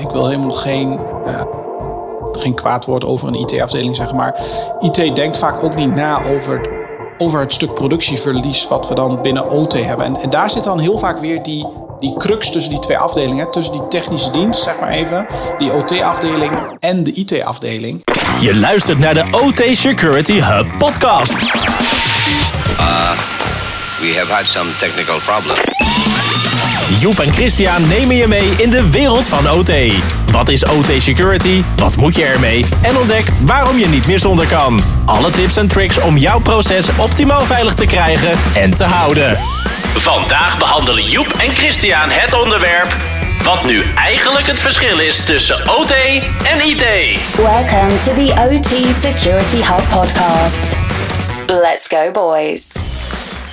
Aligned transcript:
ik 0.00 0.10
wil 0.10 0.26
helemaal 0.26 0.50
geen, 0.50 1.00
uh, 1.26 1.42
geen 2.32 2.54
kwaad 2.54 2.84
woord 2.84 3.04
over 3.04 3.28
een 3.28 3.34
IT-afdeling 3.34 3.96
zeggen. 3.96 4.16
Maar 4.16 4.40
IT 4.80 5.16
denkt 5.16 5.38
vaak 5.38 5.64
ook 5.64 5.74
niet 5.74 5.94
na 5.94 6.24
over, 6.24 6.60
over 7.18 7.40
het 7.40 7.52
stuk 7.52 7.74
productieverlies 7.74 8.68
wat 8.68 8.88
we 8.88 8.94
dan 8.94 9.22
binnen 9.22 9.50
OT 9.50 9.72
hebben. 9.72 10.06
En, 10.06 10.16
en 10.16 10.30
daar 10.30 10.50
zit 10.50 10.64
dan 10.64 10.78
heel 10.78 10.98
vaak 10.98 11.18
weer 11.18 11.42
die, 11.42 11.66
die 12.00 12.16
crux 12.16 12.50
tussen 12.50 12.70
die 12.70 12.80
twee 12.80 12.98
afdelingen. 12.98 13.50
Tussen 13.50 13.72
die 13.72 13.88
technische 13.88 14.30
dienst, 14.30 14.62
zeg 14.62 14.80
maar 14.80 14.90
even. 14.90 15.26
Die 15.58 15.72
OT-afdeling 15.72 16.52
en 16.80 17.04
de 17.04 17.12
IT-afdeling. 17.12 18.02
Je 18.40 18.56
luistert 18.56 18.98
naar 18.98 19.14
de 19.14 19.24
OT 19.30 19.76
Security 19.76 20.40
Hub 20.40 20.66
podcast. 20.78 21.32
Uh, 21.32 23.10
we 24.00 24.14
have 24.18 24.32
had 24.32 24.44
some 24.44 24.70
technical 24.78 25.18
problems. 25.18 25.75
Joep 26.88 27.18
en 27.18 27.32
Christian 27.32 27.88
nemen 27.88 28.16
je 28.16 28.28
mee 28.28 28.50
in 28.56 28.70
de 28.70 28.90
wereld 28.90 29.28
van 29.28 29.50
OT. 29.50 29.70
Wat 30.30 30.48
is 30.48 30.64
OT 30.64 30.90
Security? 30.98 31.62
Wat 31.76 31.96
moet 31.96 32.14
je 32.14 32.24
ermee? 32.24 32.66
En 32.82 32.96
ontdek 32.96 33.24
waarom 33.40 33.78
je 33.78 33.88
niet 33.88 34.06
meer 34.06 34.18
zonder 34.18 34.46
kan. 34.46 34.82
Alle 35.06 35.30
tips 35.30 35.56
en 35.56 35.68
tricks 35.68 36.00
om 36.00 36.16
jouw 36.16 36.40
proces 36.40 36.88
optimaal 36.96 37.44
veilig 37.44 37.74
te 37.74 37.86
krijgen 37.86 38.30
en 38.54 38.76
te 38.76 38.84
houden. 38.84 39.38
Vandaag 39.94 40.58
behandelen 40.58 41.04
Joep 41.04 41.32
en 41.38 41.54
Christian 41.54 42.10
het 42.10 42.42
onderwerp 42.42 42.96
wat 43.44 43.64
nu 43.64 43.82
eigenlijk 43.94 44.46
het 44.46 44.60
verschil 44.60 44.98
is 44.98 45.24
tussen 45.24 45.68
OT 45.78 45.92
en 46.42 46.68
IT. 46.68 46.84
Welcome 47.36 47.96
to 47.96 48.14
the 48.14 48.34
OT 48.50 48.94
Security 49.02 49.56
Hub 49.56 49.88
podcast. 49.88 50.78
Let's 51.46 51.86
go 51.88 52.10
boys. 52.10 52.95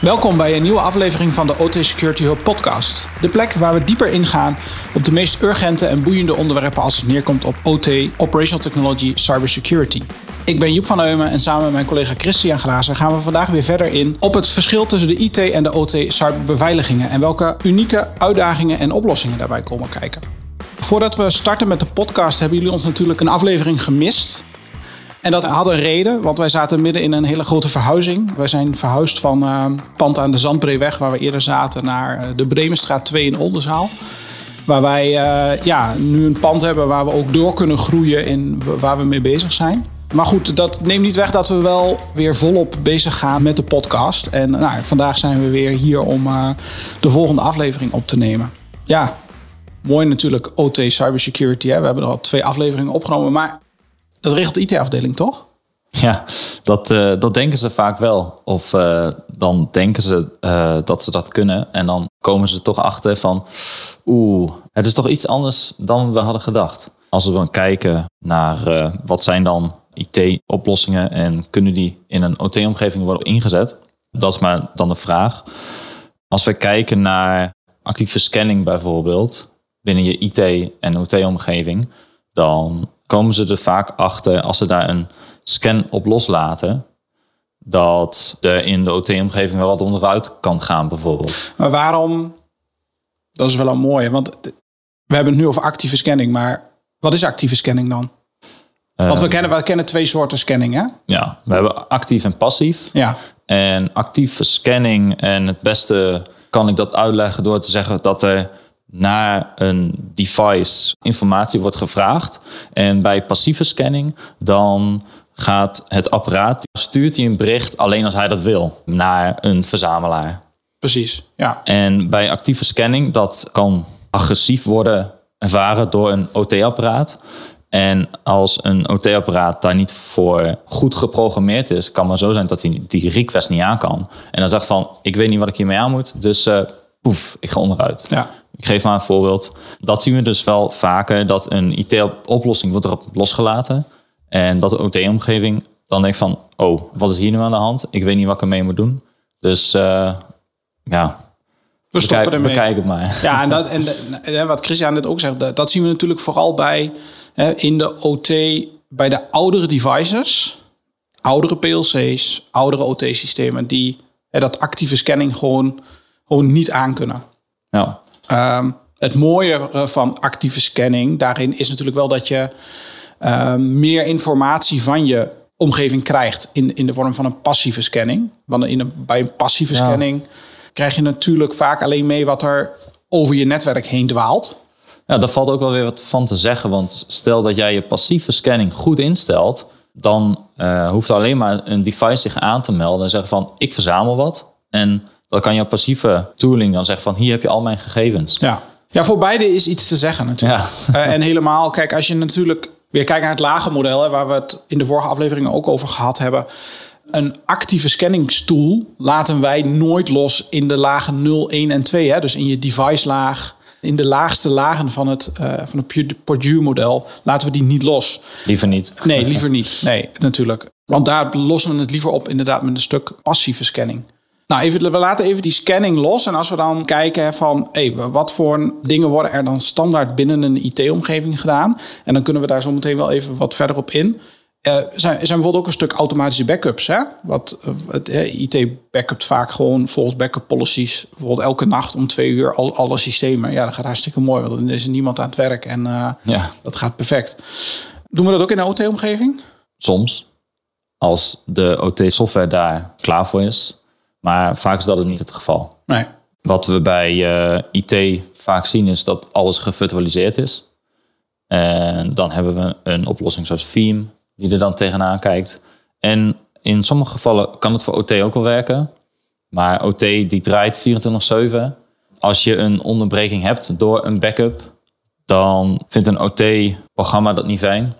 Welkom 0.03 0.37
bij 0.37 0.55
een 0.55 0.61
nieuwe 0.61 0.79
aflevering 0.79 1.33
van 1.33 1.47
de 1.47 1.57
OT 1.57 1.77
Security 1.79 2.23
Hub 2.23 2.43
podcast. 2.43 3.09
De 3.21 3.29
plek 3.29 3.53
waar 3.53 3.73
we 3.73 3.83
dieper 3.83 4.07
ingaan 4.07 4.57
op 4.93 5.05
de 5.05 5.11
meest 5.11 5.41
urgente 5.41 5.85
en 5.85 6.03
boeiende 6.03 6.35
onderwerpen 6.35 6.81
als 6.81 6.97
het 6.97 7.07
neerkomt 7.07 7.45
op 7.45 7.55
OT, 7.63 7.89
Operational 8.17 8.63
Technology, 8.63 9.11
Cybersecurity. 9.15 10.01
Ik 10.43 10.59
ben 10.59 10.73
Joep 10.73 10.85
van 10.85 11.01
Eumen 11.01 11.29
en 11.29 11.39
samen 11.39 11.63
met 11.63 11.73
mijn 11.73 11.85
collega 11.85 12.13
Christian 12.17 12.59
Glazer 12.59 12.95
gaan 12.95 13.15
we 13.15 13.21
vandaag 13.21 13.47
weer 13.47 13.63
verder 13.63 13.87
in 13.87 14.15
op 14.19 14.33
het 14.33 14.47
verschil 14.47 14.85
tussen 14.85 15.07
de 15.07 15.15
IT 15.15 15.37
en 15.37 15.63
de 15.63 15.73
OT 15.73 15.95
cyberbeveiligingen 16.07 17.09
en 17.09 17.19
welke 17.19 17.57
unieke 17.63 18.07
uitdagingen 18.17 18.79
en 18.79 18.91
oplossingen 18.91 19.37
daarbij 19.37 19.61
komen 19.61 19.89
kijken. 19.89 20.21
Voordat 20.79 21.15
we 21.15 21.29
starten 21.29 21.67
met 21.67 21.79
de 21.79 21.85
podcast 21.85 22.39
hebben 22.39 22.57
jullie 22.57 22.73
ons 22.73 22.83
natuurlijk 22.83 23.19
een 23.19 23.27
aflevering 23.27 23.83
gemist. 23.83 24.43
En 25.23 25.31
dat 25.31 25.45
had 25.45 25.67
een 25.67 25.79
reden, 25.79 26.21
want 26.21 26.37
wij 26.37 26.49
zaten 26.49 26.81
midden 26.81 27.01
in 27.01 27.11
een 27.11 27.23
hele 27.23 27.43
grote 27.43 27.69
verhuizing. 27.69 28.35
Wij 28.35 28.47
zijn 28.47 28.77
verhuisd 28.77 29.19
van 29.19 29.43
uh, 29.43 29.65
pand 29.95 30.19
aan 30.19 30.31
de 30.31 30.37
Zandbreeweg, 30.37 30.97
waar 30.97 31.11
we 31.11 31.17
eerder 31.17 31.41
zaten, 31.41 31.85
naar 31.85 32.17
eh, 32.17 32.27
de 32.35 32.47
Bremenstraat 32.47 33.05
2 33.05 33.25
in 33.25 33.37
Oldenzaal. 33.37 33.89
Waar 34.65 34.81
wij 34.81 35.07
uh, 35.07 35.63
ja, 35.63 35.93
nu 35.93 36.25
een 36.25 36.39
pand 36.39 36.61
hebben 36.61 36.87
waar 36.87 37.05
we 37.05 37.11
ook 37.11 37.33
door 37.33 37.53
kunnen 37.53 37.77
groeien 37.77 38.25
in 38.25 38.61
waar 38.79 38.97
we 38.97 39.03
mee 39.03 39.21
bezig 39.21 39.53
zijn. 39.53 39.85
Maar 40.13 40.25
goed, 40.25 40.55
dat 40.55 40.81
neemt 40.81 41.03
niet 41.03 41.15
weg 41.15 41.31
dat 41.31 41.47
we 41.47 41.61
wel 41.61 41.99
weer 42.13 42.35
volop 42.35 42.75
bezig 42.81 43.17
gaan 43.17 43.41
met 43.41 43.55
de 43.55 43.63
podcast. 43.63 44.27
En 44.27 44.49
nou, 44.49 44.83
vandaag 44.83 45.17
zijn 45.17 45.41
we 45.41 45.49
weer 45.49 45.71
hier 45.71 46.01
om 46.01 46.27
de 46.99 47.09
volgende 47.09 47.41
aflevering 47.41 47.91
op 47.91 48.07
te 48.07 48.17
nemen. 48.17 48.51
Ja, 48.83 49.17
mooi 49.81 50.07
natuurlijk 50.07 50.51
OT 50.55 50.81
Cybersecurity. 50.87 51.67
We 51.67 51.73
hebben 51.73 52.03
er 52.03 52.09
al 52.09 52.19
twee 52.19 52.45
afleveringen 52.45 52.93
opgenomen. 52.93 53.31
Maar 53.31 53.61
dat 54.23 54.33
regelt 54.33 54.53
de 54.53 54.61
IT-afdeling, 54.61 55.15
toch? 55.15 55.47
Ja, 55.89 56.23
dat, 56.63 56.91
uh, 56.91 57.13
dat 57.19 57.33
denken 57.33 57.57
ze 57.57 57.69
vaak 57.69 57.97
wel. 57.97 58.41
Of 58.43 58.73
uh, 58.73 59.09
dan 59.37 59.67
denken 59.71 60.03
ze 60.03 60.27
uh, 60.41 60.77
dat 60.85 61.03
ze 61.03 61.11
dat 61.11 61.27
kunnen. 61.27 61.73
En 61.73 61.85
dan 61.85 62.09
komen 62.19 62.47
ze 62.47 62.61
toch 62.61 62.77
achter 62.77 63.17
van... 63.17 63.45
Oeh, 64.05 64.51
het 64.71 64.85
is 64.85 64.93
toch 64.93 65.07
iets 65.07 65.27
anders 65.27 65.73
dan 65.77 66.13
we 66.13 66.19
hadden 66.19 66.41
gedacht. 66.41 66.91
Als 67.09 67.25
we 67.25 67.31
dan 67.31 67.49
kijken 67.49 68.05
naar 68.19 68.91
wat 69.05 69.23
zijn 69.23 69.43
dan 69.43 69.75
IT-oplossingen... 69.93 71.11
en 71.11 71.49
kunnen 71.49 71.73
die 71.73 72.03
in 72.07 72.23
een 72.23 72.39
OT-omgeving 72.39 73.03
worden 73.03 73.33
ingezet? 73.33 73.77
Dat 74.11 74.33
is 74.33 74.39
maar 74.39 74.69
dan 74.75 74.89
de 74.89 74.95
vraag. 74.95 75.43
Als 76.27 76.43
we 76.43 76.53
kijken 76.53 77.01
naar 77.01 77.53
actieve 77.81 78.19
scanning 78.19 78.63
bijvoorbeeld... 78.63 79.51
binnen 79.81 80.03
je 80.03 80.17
IT- 80.17 80.71
en 80.79 80.97
OT-omgeving... 80.97 81.89
dan 82.33 82.89
komen 83.13 83.33
ze 83.33 83.47
er 83.47 83.57
vaak 83.57 83.89
achter 83.89 84.41
als 84.41 84.57
ze 84.57 84.65
daar 84.65 84.89
een 84.89 85.07
scan 85.43 85.85
op 85.89 86.05
loslaten. 86.05 86.85
Dat 87.59 88.37
er 88.41 88.65
in 88.65 88.83
de 88.83 88.93
OT-omgeving 88.93 89.59
wel 89.59 89.67
wat 89.67 89.81
onderuit 89.81 90.39
kan 90.39 90.61
gaan, 90.61 90.87
bijvoorbeeld. 90.87 91.53
Maar 91.55 91.69
waarom? 91.69 92.35
Dat 93.31 93.49
is 93.49 93.55
wel 93.55 93.67
een 93.67 93.77
mooie. 93.77 94.09
Want 94.09 94.29
we 95.05 95.15
hebben 95.15 95.33
het 95.33 95.41
nu 95.41 95.47
over 95.47 95.61
actieve 95.61 95.97
scanning. 95.97 96.31
Maar 96.31 96.69
wat 96.99 97.13
is 97.13 97.23
actieve 97.23 97.55
scanning 97.55 97.89
dan? 97.89 98.11
Want 98.95 99.19
we 99.19 99.27
kennen, 99.27 99.55
we 99.55 99.63
kennen 99.63 99.85
twee 99.85 100.05
soorten 100.05 100.37
scanning, 100.37 100.73
hè? 100.73 100.83
Ja, 101.05 101.39
we 101.45 101.53
hebben 101.53 101.89
actief 101.89 102.23
en 102.23 102.37
passief. 102.37 102.89
Ja. 102.93 103.15
En 103.45 103.93
actieve 103.93 104.43
scanning, 104.43 105.21
en 105.21 105.47
het 105.47 105.61
beste 105.61 106.25
kan 106.49 106.67
ik 106.67 106.75
dat 106.75 106.93
uitleggen 106.93 107.43
door 107.43 107.59
te 107.59 107.69
zeggen 107.69 107.99
dat 108.01 108.23
er 108.23 108.49
naar 108.95 109.51
een 109.55 110.11
device 110.13 110.95
informatie 111.01 111.59
wordt 111.59 111.75
gevraagd. 111.75 112.39
En 112.73 113.01
bij 113.01 113.25
passieve 113.25 113.63
scanning 113.63 114.15
dan 114.39 115.03
gaat 115.33 115.85
het 115.87 116.11
apparaat, 116.11 116.67
stuurt 116.79 117.15
hij 117.15 117.25
een 117.25 117.37
bericht 117.37 117.77
alleen 117.77 118.05
als 118.05 118.13
hij 118.13 118.27
dat 118.27 118.41
wil, 118.41 118.81
naar 118.85 119.37
een 119.41 119.63
verzamelaar. 119.63 120.41
Precies, 120.79 121.23
ja. 121.35 121.61
En 121.63 122.09
bij 122.09 122.31
actieve 122.31 122.65
scanning, 122.65 123.13
dat 123.13 123.49
kan 123.51 123.85
agressief 124.09 124.63
worden 124.63 125.11
ervaren 125.37 125.89
door 125.89 126.11
een 126.11 126.27
OT-apparaat. 126.31 127.19
En 127.69 128.09
als 128.23 128.59
een 128.61 128.89
OT-apparaat 128.89 129.61
daar 129.61 129.75
niet 129.75 129.91
voor 129.91 130.55
goed 130.65 130.95
geprogrammeerd 130.95 131.69
is, 131.69 131.91
kan 131.91 132.07
maar 132.07 132.17
zo 132.17 132.33
zijn 132.33 132.47
dat 132.47 132.61
hij 132.61 132.81
die 132.87 133.09
request 133.09 133.49
niet 133.49 133.61
aan 133.61 133.77
kan. 133.77 134.09
En 134.31 134.39
dan 134.39 134.49
zegt 134.49 134.65
van, 134.65 134.89
ik 135.01 135.15
weet 135.15 135.29
niet 135.29 135.39
wat 135.39 135.47
ik 135.47 135.55
hiermee 135.55 135.77
aan 135.77 135.91
moet, 135.91 136.21
dus 136.21 136.47
uh, 136.47 136.61
poef, 137.03 137.37
ik 137.39 137.49
ga 137.49 137.59
onderuit. 137.59 138.05
Ja. 138.09 138.29
Ik 138.55 138.65
geef 138.65 138.83
maar 138.83 138.93
een 138.93 139.01
voorbeeld. 139.01 139.51
Dat 139.79 140.03
zien 140.03 140.15
we 140.15 140.21
dus 140.21 140.43
wel 140.43 140.69
vaker, 140.69 141.27
dat 141.27 141.51
een 141.51 141.77
IT-oplossing 141.77 142.71
wordt 142.71 142.87
erop 142.87 143.03
losgelaten. 143.13 143.85
En 144.29 144.57
dat 144.57 144.69
de 144.69 144.83
OT-omgeving 144.83 145.63
dan 145.87 146.01
denkt 146.01 146.17
van, 146.17 146.39
oh, 146.55 146.81
wat 146.93 147.11
is 147.11 147.17
hier 147.17 147.31
nu 147.31 147.37
aan 147.37 147.51
de 147.51 147.57
hand? 147.57 147.85
Ik 147.89 148.03
weet 148.03 148.15
niet 148.15 148.25
wat 148.25 148.35
ik 148.35 148.41
ermee 148.41 148.63
moet 148.63 148.75
doen. 148.75 149.03
Dus 149.39 149.73
uh, 149.73 150.13
ja, 150.83 151.23
we 151.89 151.99
stoppen 151.99 152.25
bekijk, 152.25 152.33
ermee. 152.33 152.53
bekijk 152.53 152.75
het 152.75 152.85
maar. 152.85 153.19
Ja, 153.21 153.41
en, 153.41 153.49
dat, 153.49 153.67
en 154.21 154.47
wat 154.47 154.65
Christian 154.65 154.93
net 154.93 155.05
ook 155.05 155.19
zegt, 155.19 155.39
dat, 155.39 155.55
dat, 155.55 155.71
zien 155.71 155.83
we 155.83 155.89
natuurlijk 155.89 156.19
vooral 156.19 156.53
bij 156.53 156.91
hè, 157.33 157.55
in 157.55 157.77
de 157.77 158.01
OT, 158.01 158.27
bij 158.89 159.09
de 159.09 159.31
oudere 159.31 159.65
devices, 159.65 160.57
oudere 161.21 161.57
PLC's, 161.57 162.47
oudere 162.51 162.83
OT-systemen, 162.83 163.67
die 163.67 163.97
hè, 164.29 164.39
dat 164.39 164.59
actieve 164.59 164.95
scanning 164.95 165.35
gewoon, 165.35 165.79
gewoon 166.33 166.51
niet 166.51 166.71
aankunnen. 166.71 167.23
Ja. 167.69 167.99
Um, 168.57 168.75
het 168.97 169.15
mooie 169.15 169.69
van 169.71 170.19
actieve 170.19 170.61
scanning 170.61 171.19
daarin 171.19 171.57
is 171.57 171.69
natuurlijk 171.69 171.97
wel 171.97 172.07
dat 172.07 172.27
je 172.27 172.49
uh, 173.21 173.55
meer 173.55 174.05
informatie 174.05 174.83
van 174.83 175.05
je 175.05 175.29
omgeving 175.57 176.03
krijgt 176.03 176.49
in, 176.53 176.75
in 176.75 176.85
de 176.85 176.93
vorm 176.93 177.13
van 177.13 177.25
een 177.25 177.41
passieve 177.41 177.81
scanning. 177.81 178.29
Want 178.45 178.65
in 178.65 178.79
een, 178.79 178.93
bij 178.95 179.19
een 179.19 179.35
passieve 179.35 179.73
ja. 179.73 179.85
scanning 179.85 180.21
krijg 180.73 180.95
je 180.95 181.01
natuurlijk 181.01 181.53
vaak 181.53 181.81
alleen 181.81 182.05
mee 182.05 182.25
wat 182.25 182.43
er 182.43 182.71
over 183.09 183.35
je 183.35 183.45
netwerk 183.45 183.85
heen 183.85 184.07
dwaalt. 184.07 184.61
Ja, 185.05 185.17
daar 185.17 185.29
valt 185.29 185.49
ook 185.49 185.59
wel 185.59 185.71
weer 185.71 185.83
wat 185.83 186.01
van 186.01 186.25
te 186.25 186.35
zeggen. 186.35 186.69
Want 186.69 187.03
stel 187.07 187.41
dat 187.41 187.55
jij 187.55 187.73
je 187.73 187.81
passieve 187.81 188.31
scanning 188.31 188.73
goed 188.73 188.99
instelt, 188.99 189.67
dan 189.93 190.47
uh, 190.57 190.89
hoeft 190.89 191.11
alleen 191.11 191.37
maar 191.37 191.61
een 191.63 191.83
device 191.83 192.15
zich 192.15 192.35
aan 192.35 192.61
te 192.61 192.71
melden 192.71 193.03
en 193.03 193.09
zeggen 193.09 193.29
van 193.29 193.51
ik 193.57 193.73
verzamel 193.73 194.15
wat. 194.15 194.51
En 194.69 195.07
dan 195.29 195.41
kan 195.41 195.55
je 195.55 195.65
passieve 195.65 196.31
tooling 196.35 196.73
dan 196.73 196.85
zeggen 196.85 197.03
van 197.03 197.15
hier 197.15 197.31
heb 197.31 197.41
je 197.41 197.47
al 197.47 197.61
mijn 197.61 197.77
gegevens. 197.77 198.37
Ja, 198.39 198.63
ja 198.89 199.03
voor 199.03 199.17
beide 199.17 199.53
is 199.53 199.67
iets 199.67 199.87
te 199.87 199.97
zeggen 199.97 200.25
natuurlijk. 200.25 200.61
Ja. 200.87 201.05
Uh, 201.05 201.11
en 201.13 201.21
helemaal, 201.21 201.69
kijk, 201.69 201.93
als 201.93 202.07
je 202.07 202.15
natuurlijk 202.15 202.69
weer 202.93 203.03
kijkt 203.03 203.21
naar 203.21 203.31
het 203.31 203.39
lage 203.39 203.71
model, 203.71 204.03
hè, 204.03 204.09
waar 204.09 204.27
we 204.27 204.33
het 204.33 204.63
in 204.67 204.77
de 204.77 204.85
vorige 204.85 205.07
afleveringen 205.07 205.51
ook 205.51 205.67
over 205.67 205.87
gehad 205.87 206.17
hebben. 206.17 206.45
Een 207.11 207.35
actieve 207.45 207.89
scanningstool 207.89 208.93
laten 208.97 209.41
wij 209.41 209.61
nooit 209.61 210.09
los 210.09 210.47
in 210.49 210.67
de 210.67 210.77
lagen 210.77 211.21
0, 211.21 211.49
1 211.49 211.71
en 211.71 211.83
2. 211.83 212.11
Hè? 212.11 212.19
Dus 212.19 212.35
in 212.35 212.47
je 212.47 212.59
device 212.59 213.07
laag, 213.07 213.55
in 213.81 213.95
de 213.95 214.05
laagste 214.05 214.49
lagen 214.49 214.89
van 214.89 215.07
het, 215.07 215.31
uh, 215.41 215.53
van 215.65 215.83
het 215.87 216.23
Purdue 216.23 216.61
model, 216.61 217.07
laten 217.23 217.47
we 217.47 217.53
die 217.53 217.63
niet 217.63 217.83
los. 217.83 218.21
Liever 218.45 218.67
niet. 218.67 218.93
Nee, 219.03 219.25
liever 219.25 219.49
niet. 219.49 219.81
Nee, 219.83 220.09
natuurlijk. 220.17 220.65
Want 220.85 221.05
daar 221.05 221.35
lossen 221.37 221.75
we 221.75 221.79
het 221.79 221.91
liever 221.91 222.09
op 222.09 222.29
inderdaad 222.29 222.61
met 222.63 222.73
een 222.75 222.81
stuk 222.81 223.11
passieve 223.21 223.63
scanning. 223.63 224.03
Nou, 224.47 224.61
even, 224.61 224.91
we 224.91 224.97
laten 224.97 225.25
even 225.25 225.41
die 225.41 225.51
scanning 225.51 225.95
los. 225.95 226.25
En 226.25 226.35
als 226.35 226.49
we 226.49 226.55
dan 226.55 226.85
kijken 226.85 227.33
van 227.33 227.69
hey, 227.71 227.93
wat 227.95 228.33
voor 228.33 228.73
dingen 228.81 229.09
worden 229.09 229.31
er 229.31 229.43
dan 229.43 229.59
standaard 229.59 230.15
binnen 230.15 230.41
een 230.41 230.65
IT-omgeving 230.65 231.39
gedaan. 231.39 231.77
En 232.03 232.13
dan 232.13 232.23
kunnen 232.23 232.41
we 232.41 232.47
daar 232.47 232.61
zo 232.61 232.71
meteen 232.71 232.97
wel 232.97 233.11
even 233.11 233.37
wat 233.37 233.53
verder 233.53 233.75
op 233.75 233.91
in. 233.91 234.19
Uh, 234.67 234.75
zijn, 234.75 234.91
zijn 234.95 235.17
bijvoorbeeld 235.17 235.55
ook 235.55 235.67
een 235.67 235.71
stuk 235.71 235.91
automatische 235.91 236.45
backups. 236.45 236.87
Hè? 236.87 236.99
Wat 237.23 237.59
uh, 237.67 237.73
het, 237.87 238.09
uh, 238.09 238.39
IT 238.39 238.91
backupt 238.91 239.25
vaak 239.25 239.51
gewoon 239.51 239.87
volgens 239.87 240.15
backup 240.15 240.47
policies. 240.47 241.05
Bijvoorbeeld 241.09 241.47
elke 241.47 241.65
nacht 241.65 241.95
om 241.95 242.07
twee 242.07 242.29
uur 242.29 242.55
al, 242.55 242.75
alle 242.75 242.97
systemen. 242.97 243.51
Ja, 243.51 243.65
dat 243.65 243.73
gaat 243.73 243.85
hartstikke 243.85 244.19
mooi, 244.19 244.41
want 244.41 244.53
dan 244.53 244.69
is 244.69 244.83
er 244.83 244.89
niemand 244.89 245.19
aan 245.19 245.25
het 245.25 245.35
werk 245.35 245.65
en 245.65 245.83
ja. 246.23 246.51
dat 246.61 246.75
gaat 246.75 246.95
perfect. 246.95 247.37
Doen 248.09 248.25
we 248.25 248.31
dat 248.31 248.41
ook 248.41 248.51
in 248.51 248.57
de 248.57 248.65
OT-omgeving? 248.65 249.41
Soms, 249.77 250.31
als 250.97 251.41
de 251.45 251.77
OT-software 251.81 252.47
daar 252.47 252.93
klaar 252.97 253.27
voor 253.27 253.41
is. 253.41 253.82
Maar 254.23 254.57
vaak 254.57 254.79
is 254.79 254.85
dat 254.85 255.05
niet 255.05 255.19
het 255.19 255.31
geval. 255.31 255.77
Nee. 255.85 256.05
Wat 256.41 256.65
we 256.65 256.81
bij 256.81 257.15
IT 257.71 258.21
vaak 258.33 258.65
zien 258.65 258.87
is 258.87 259.03
dat 259.03 259.33
alles 259.33 259.57
gevirtualiseerd 259.57 260.37
is. 260.37 260.67
En 261.47 262.13
dan 262.13 262.31
hebben 262.31 262.55
we 262.55 262.75
een 262.83 263.07
oplossing 263.07 263.47
zoals 263.47 263.65
Veeam 263.65 264.11
die 264.35 264.51
er 264.51 264.59
dan 264.59 264.73
tegenaan 264.73 265.19
kijkt. 265.19 265.61
En 265.99 266.37
in 266.61 266.83
sommige 266.83 267.11
gevallen 267.11 267.57
kan 267.57 267.73
het 267.73 267.83
voor 267.83 267.93
OT 267.93 268.11
ook 268.11 268.33
wel 268.33 268.43
werken. 268.43 268.91
Maar 269.49 269.83
OT 269.83 269.99
die 269.99 270.41
draait 270.41 270.85
24-7. 270.87 271.55
Als 272.19 272.43
je 272.43 272.57
een 272.57 272.81
onderbreking 272.81 273.43
hebt 273.43 273.79
door 273.79 274.05
een 274.05 274.19
backup, 274.19 274.61
dan 275.25 275.81
vindt 275.87 276.07
een 276.07 276.19
OT-programma 276.19 277.33
dat 277.33 277.45
niet 277.45 277.59
fijn. 277.59 277.95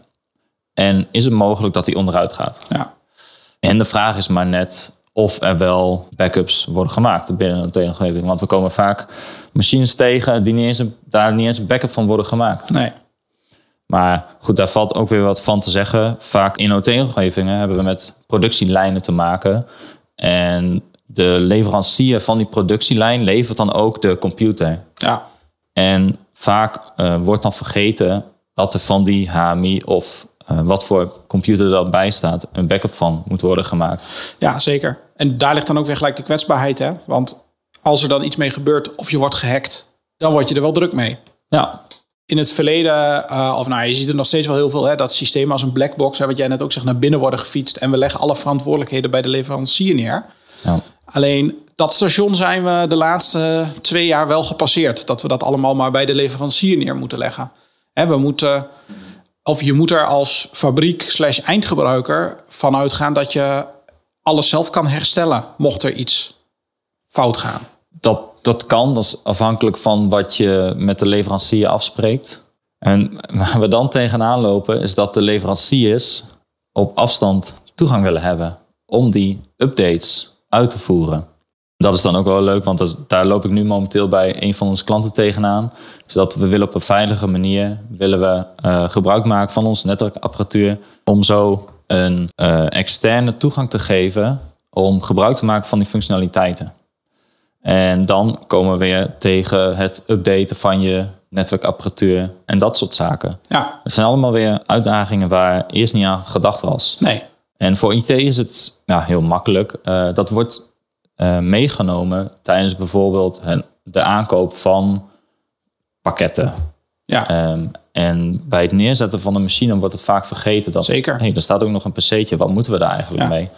En 0.73 1.07
is 1.11 1.25
het 1.25 1.33
mogelijk 1.33 1.73
dat 1.73 1.85
die 1.85 1.95
onderuit 1.95 2.33
gaat. 2.33 2.65
Ja. 2.69 2.93
En 3.59 3.77
de 3.77 3.85
vraag 3.85 4.17
is 4.17 4.27
maar 4.27 4.45
net 4.45 4.97
of 5.13 5.42
er 5.42 5.57
wel 5.57 6.07
backups 6.15 6.65
worden 6.65 6.94
gemaakt 6.94 7.38
binnen 7.38 7.57
een 7.57 7.65
OT-omgeving. 7.65 8.25
Want 8.25 8.39
we 8.39 8.45
komen 8.45 8.71
vaak 8.71 9.06
machines 9.51 9.95
tegen 9.95 10.44
die 10.44 10.54
niet 10.54 10.65
eens 10.65 10.80
een, 10.80 10.95
daar 11.06 11.33
niet 11.33 11.48
eens 11.48 11.57
een 11.57 11.68
backup 11.68 11.92
van 11.92 12.07
worden 12.07 12.25
gemaakt. 12.25 12.69
Nee. 12.69 12.92
Maar 13.86 14.25
goed, 14.39 14.56
daar 14.56 14.69
valt 14.69 14.94
ook 14.94 15.10
weer 15.10 15.24
wat 15.24 15.44
van 15.44 15.60
te 15.60 15.71
zeggen. 15.71 16.15
Vaak 16.19 16.57
in 16.57 16.74
OT-omgevingen 16.74 17.57
hebben 17.57 17.77
we 17.77 17.83
met 17.83 18.18
productielijnen 18.27 19.01
te 19.01 19.12
maken. 19.12 19.65
En 20.15 20.83
de 21.06 21.38
leverancier 21.39 22.19
van 22.19 22.38
die 22.38 22.48
productielijn 22.48 23.24
levert 23.24 23.57
dan 23.57 23.74
ook 23.74 24.01
de 24.01 24.18
computer. 24.18 24.83
Ja. 24.94 25.25
En 25.74 26.18
vaak 26.33 26.92
uh, 26.98 27.15
wordt 27.21 27.42
dan 27.42 27.54
vergeten 27.54 28.24
dat 28.54 28.74
er 28.74 28.80
van 28.80 29.04
die 29.04 29.31
HMI 29.31 29.81
of 29.86 30.27
uh, 30.51 30.61
wat 30.61 30.85
voor 30.85 31.13
computer 31.27 31.65
er 31.65 31.71
dan 31.71 31.91
bij 31.91 32.11
staat, 32.11 32.47
een 32.51 32.67
backup 32.67 32.93
van 32.93 33.23
moet 33.27 33.41
worden 33.41 33.65
gemaakt. 33.65 34.35
Ja, 34.39 34.59
zeker. 34.59 34.99
En 35.15 35.37
daar 35.37 35.53
ligt 35.53 35.67
dan 35.67 35.77
ook 35.77 35.85
weer 35.85 35.97
gelijk 35.97 36.15
de 36.15 36.23
kwetsbaarheid. 36.23 36.79
Hè? 36.79 36.91
Want 37.05 37.45
als 37.81 38.03
er 38.03 38.09
dan 38.09 38.23
iets 38.23 38.35
mee 38.35 38.49
gebeurt 38.49 38.95
of 38.95 39.11
je 39.11 39.17
wordt 39.17 39.35
gehackt, 39.35 39.93
dan 40.17 40.31
word 40.31 40.49
je 40.49 40.55
er 40.55 40.61
wel 40.61 40.71
druk 40.71 40.93
mee. 40.93 41.17
Ja 41.49 41.81
in 42.25 42.37
het 42.37 42.51
verleden, 42.51 43.25
uh, 43.31 43.55
of 43.59 43.67
nou, 43.67 43.87
je 43.87 43.95
ziet 43.95 44.09
er 44.09 44.15
nog 44.15 44.25
steeds 44.25 44.47
wel 44.47 44.55
heel 44.55 44.69
veel, 44.69 44.85
hè, 44.85 44.95
dat 44.95 45.13
systemen 45.13 45.51
als 45.51 45.61
een 45.61 45.71
blackbox, 45.71 46.17
hè, 46.17 46.25
wat 46.25 46.37
jij 46.37 46.47
net 46.47 46.61
ook 46.61 46.71
zegt, 46.71 46.85
naar 46.85 46.99
binnen 46.99 47.19
worden 47.19 47.39
gefietst. 47.39 47.75
En 47.75 47.91
we 47.91 47.97
leggen 47.97 48.19
alle 48.19 48.35
verantwoordelijkheden 48.35 49.11
bij 49.11 49.21
de 49.21 49.29
leverancier 49.29 49.95
neer. 49.95 50.25
Ja. 50.63 50.79
Alleen 51.05 51.57
dat 51.75 51.93
station 51.93 52.35
zijn 52.35 52.63
we 52.63 52.85
de 52.87 52.95
laatste 52.95 53.67
twee 53.81 54.05
jaar 54.05 54.27
wel 54.27 54.43
gepasseerd. 54.43 55.07
Dat 55.07 55.21
we 55.21 55.27
dat 55.27 55.43
allemaal 55.43 55.75
maar 55.75 55.91
bij 55.91 56.05
de 56.05 56.15
leverancier 56.15 56.77
neer 56.77 56.95
moeten 56.95 57.17
leggen. 57.17 57.51
Hè, 57.93 58.07
we 58.07 58.17
moeten, 58.17 58.67
of 59.43 59.61
je 59.61 59.73
moet 59.73 59.91
er 59.91 60.05
als 60.05 60.47
fabriek 60.51 61.01
slash 61.01 61.39
eindgebruiker 61.39 62.35
van 62.47 62.75
uitgaan 62.75 63.13
dat 63.13 63.33
je 63.33 63.65
alles 64.21 64.49
zelf 64.49 64.69
kan 64.69 64.87
herstellen, 64.87 65.45
mocht 65.57 65.83
er 65.83 65.93
iets 65.93 66.37
fout 67.07 67.37
gaan. 67.37 67.61
Dat 67.89 68.33
dat 68.43 68.65
kan, 68.65 68.93
dat 68.93 69.03
is 69.03 69.23
afhankelijk 69.23 69.77
van 69.77 70.09
wat 70.09 70.37
je 70.37 70.73
met 70.77 70.99
de 70.99 71.05
leverancier 71.05 71.67
afspreekt. 71.67 72.43
En 72.79 73.11
waar 73.33 73.59
we 73.59 73.67
dan 73.67 73.89
tegenaan 73.89 74.39
lopen, 74.39 74.81
is 74.81 74.93
dat 74.93 75.13
de 75.13 75.21
leveranciers 75.21 76.23
op 76.71 76.97
afstand 76.97 77.53
toegang 77.75 78.03
willen 78.03 78.21
hebben 78.21 78.57
om 78.85 79.11
die 79.11 79.41
updates 79.57 80.29
uit 80.49 80.69
te 80.69 80.79
voeren. 80.79 81.27
Dat 81.83 81.95
is 81.95 82.01
dan 82.01 82.15
ook 82.15 82.25
wel 82.25 82.41
leuk, 82.41 82.63
want 82.63 82.95
daar 83.07 83.25
loop 83.25 83.45
ik 83.45 83.51
nu 83.51 83.63
momenteel 83.65 84.07
bij 84.07 84.44
een 84.44 84.53
van 84.53 84.68
onze 84.68 84.83
klanten 84.83 85.13
tegenaan. 85.13 85.74
Dus 86.06 86.13
dat 86.13 86.35
we 86.35 86.47
willen 86.47 86.68
op 86.68 86.75
een 86.75 86.81
veilige 86.81 87.27
manier 87.27 87.77
willen 87.89 88.19
we, 88.19 88.45
uh, 88.65 88.89
gebruik 88.89 89.25
maken 89.25 89.53
van 89.53 89.65
onze 89.65 89.88
netwerkapparatuur. 89.88 90.80
Om 91.03 91.24
zo 91.24 91.69
een 91.88 92.30
uh, 92.35 92.65
externe 92.69 93.38
toegang 93.38 93.69
te 93.69 93.80
geven 93.80 94.41
om 94.69 95.01
gebruik 95.01 95.35
te 95.35 95.45
maken 95.45 95.68
van 95.69 95.80
die 95.80 95.88
functionaliteiten. 95.88 96.74
En 97.62 98.06
dan 98.06 98.44
komen 98.47 98.71
we 98.71 98.77
weer 98.77 99.18
tegen 99.18 99.75
het 99.75 100.03
updaten 100.07 100.56
van 100.56 100.81
je 100.81 101.06
netwerkapparatuur 101.29 102.31
en 102.45 102.57
dat 102.57 102.77
soort 102.77 102.94
zaken. 102.94 103.39
Ja. 103.47 103.79
Het 103.83 103.94
zijn 103.94 104.07
allemaal 104.07 104.31
weer 104.31 104.59
uitdagingen 104.65 105.29
waar 105.29 105.65
eerst 105.68 105.94
niet 105.94 106.06
aan 106.06 106.25
gedacht 106.25 106.62
was. 106.62 106.95
Nee. 107.00 107.24
En 107.57 107.77
voor 107.77 107.94
IT 107.94 108.09
is 108.09 108.38
het 108.38 108.81
ja, 108.86 109.01
heel 109.01 109.21
makkelijk. 109.21 109.75
Uh, 109.83 110.13
dat 110.13 110.29
wordt 110.29 110.72
uh, 111.18 111.39
meegenomen 111.39 112.31
tijdens 112.42 112.75
bijvoorbeeld 112.75 113.42
de 113.83 114.01
aankoop 114.01 114.56
van 114.56 115.10
pakketten. 116.01 116.54
Ja. 117.06 117.51
Um, 117.51 117.71
en 117.92 118.42
bij 118.50 118.62
het 118.62 118.71
neerzetten 118.71 119.19
van 119.19 119.33
de 119.33 119.39
machine 119.39 119.77
wordt 119.77 119.94
het 119.94 120.04
vaak 120.04 120.25
vergeten. 120.25 120.71
Dat, 120.71 120.86
Zeker. 120.86 121.19
Hey, 121.19 121.33
er 121.36 121.42
staat 121.42 121.63
ook 121.63 121.69
nog 121.69 121.86
een 121.86 121.92
PC'tje. 121.92 122.38
Wat 122.38 122.50
moeten 122.50 122.71
we 122.71 122.77
daar 122.77 122.92
eigenlijk 122.92 123.24
ja. 123.24 123.30
mee? 123.30 123.50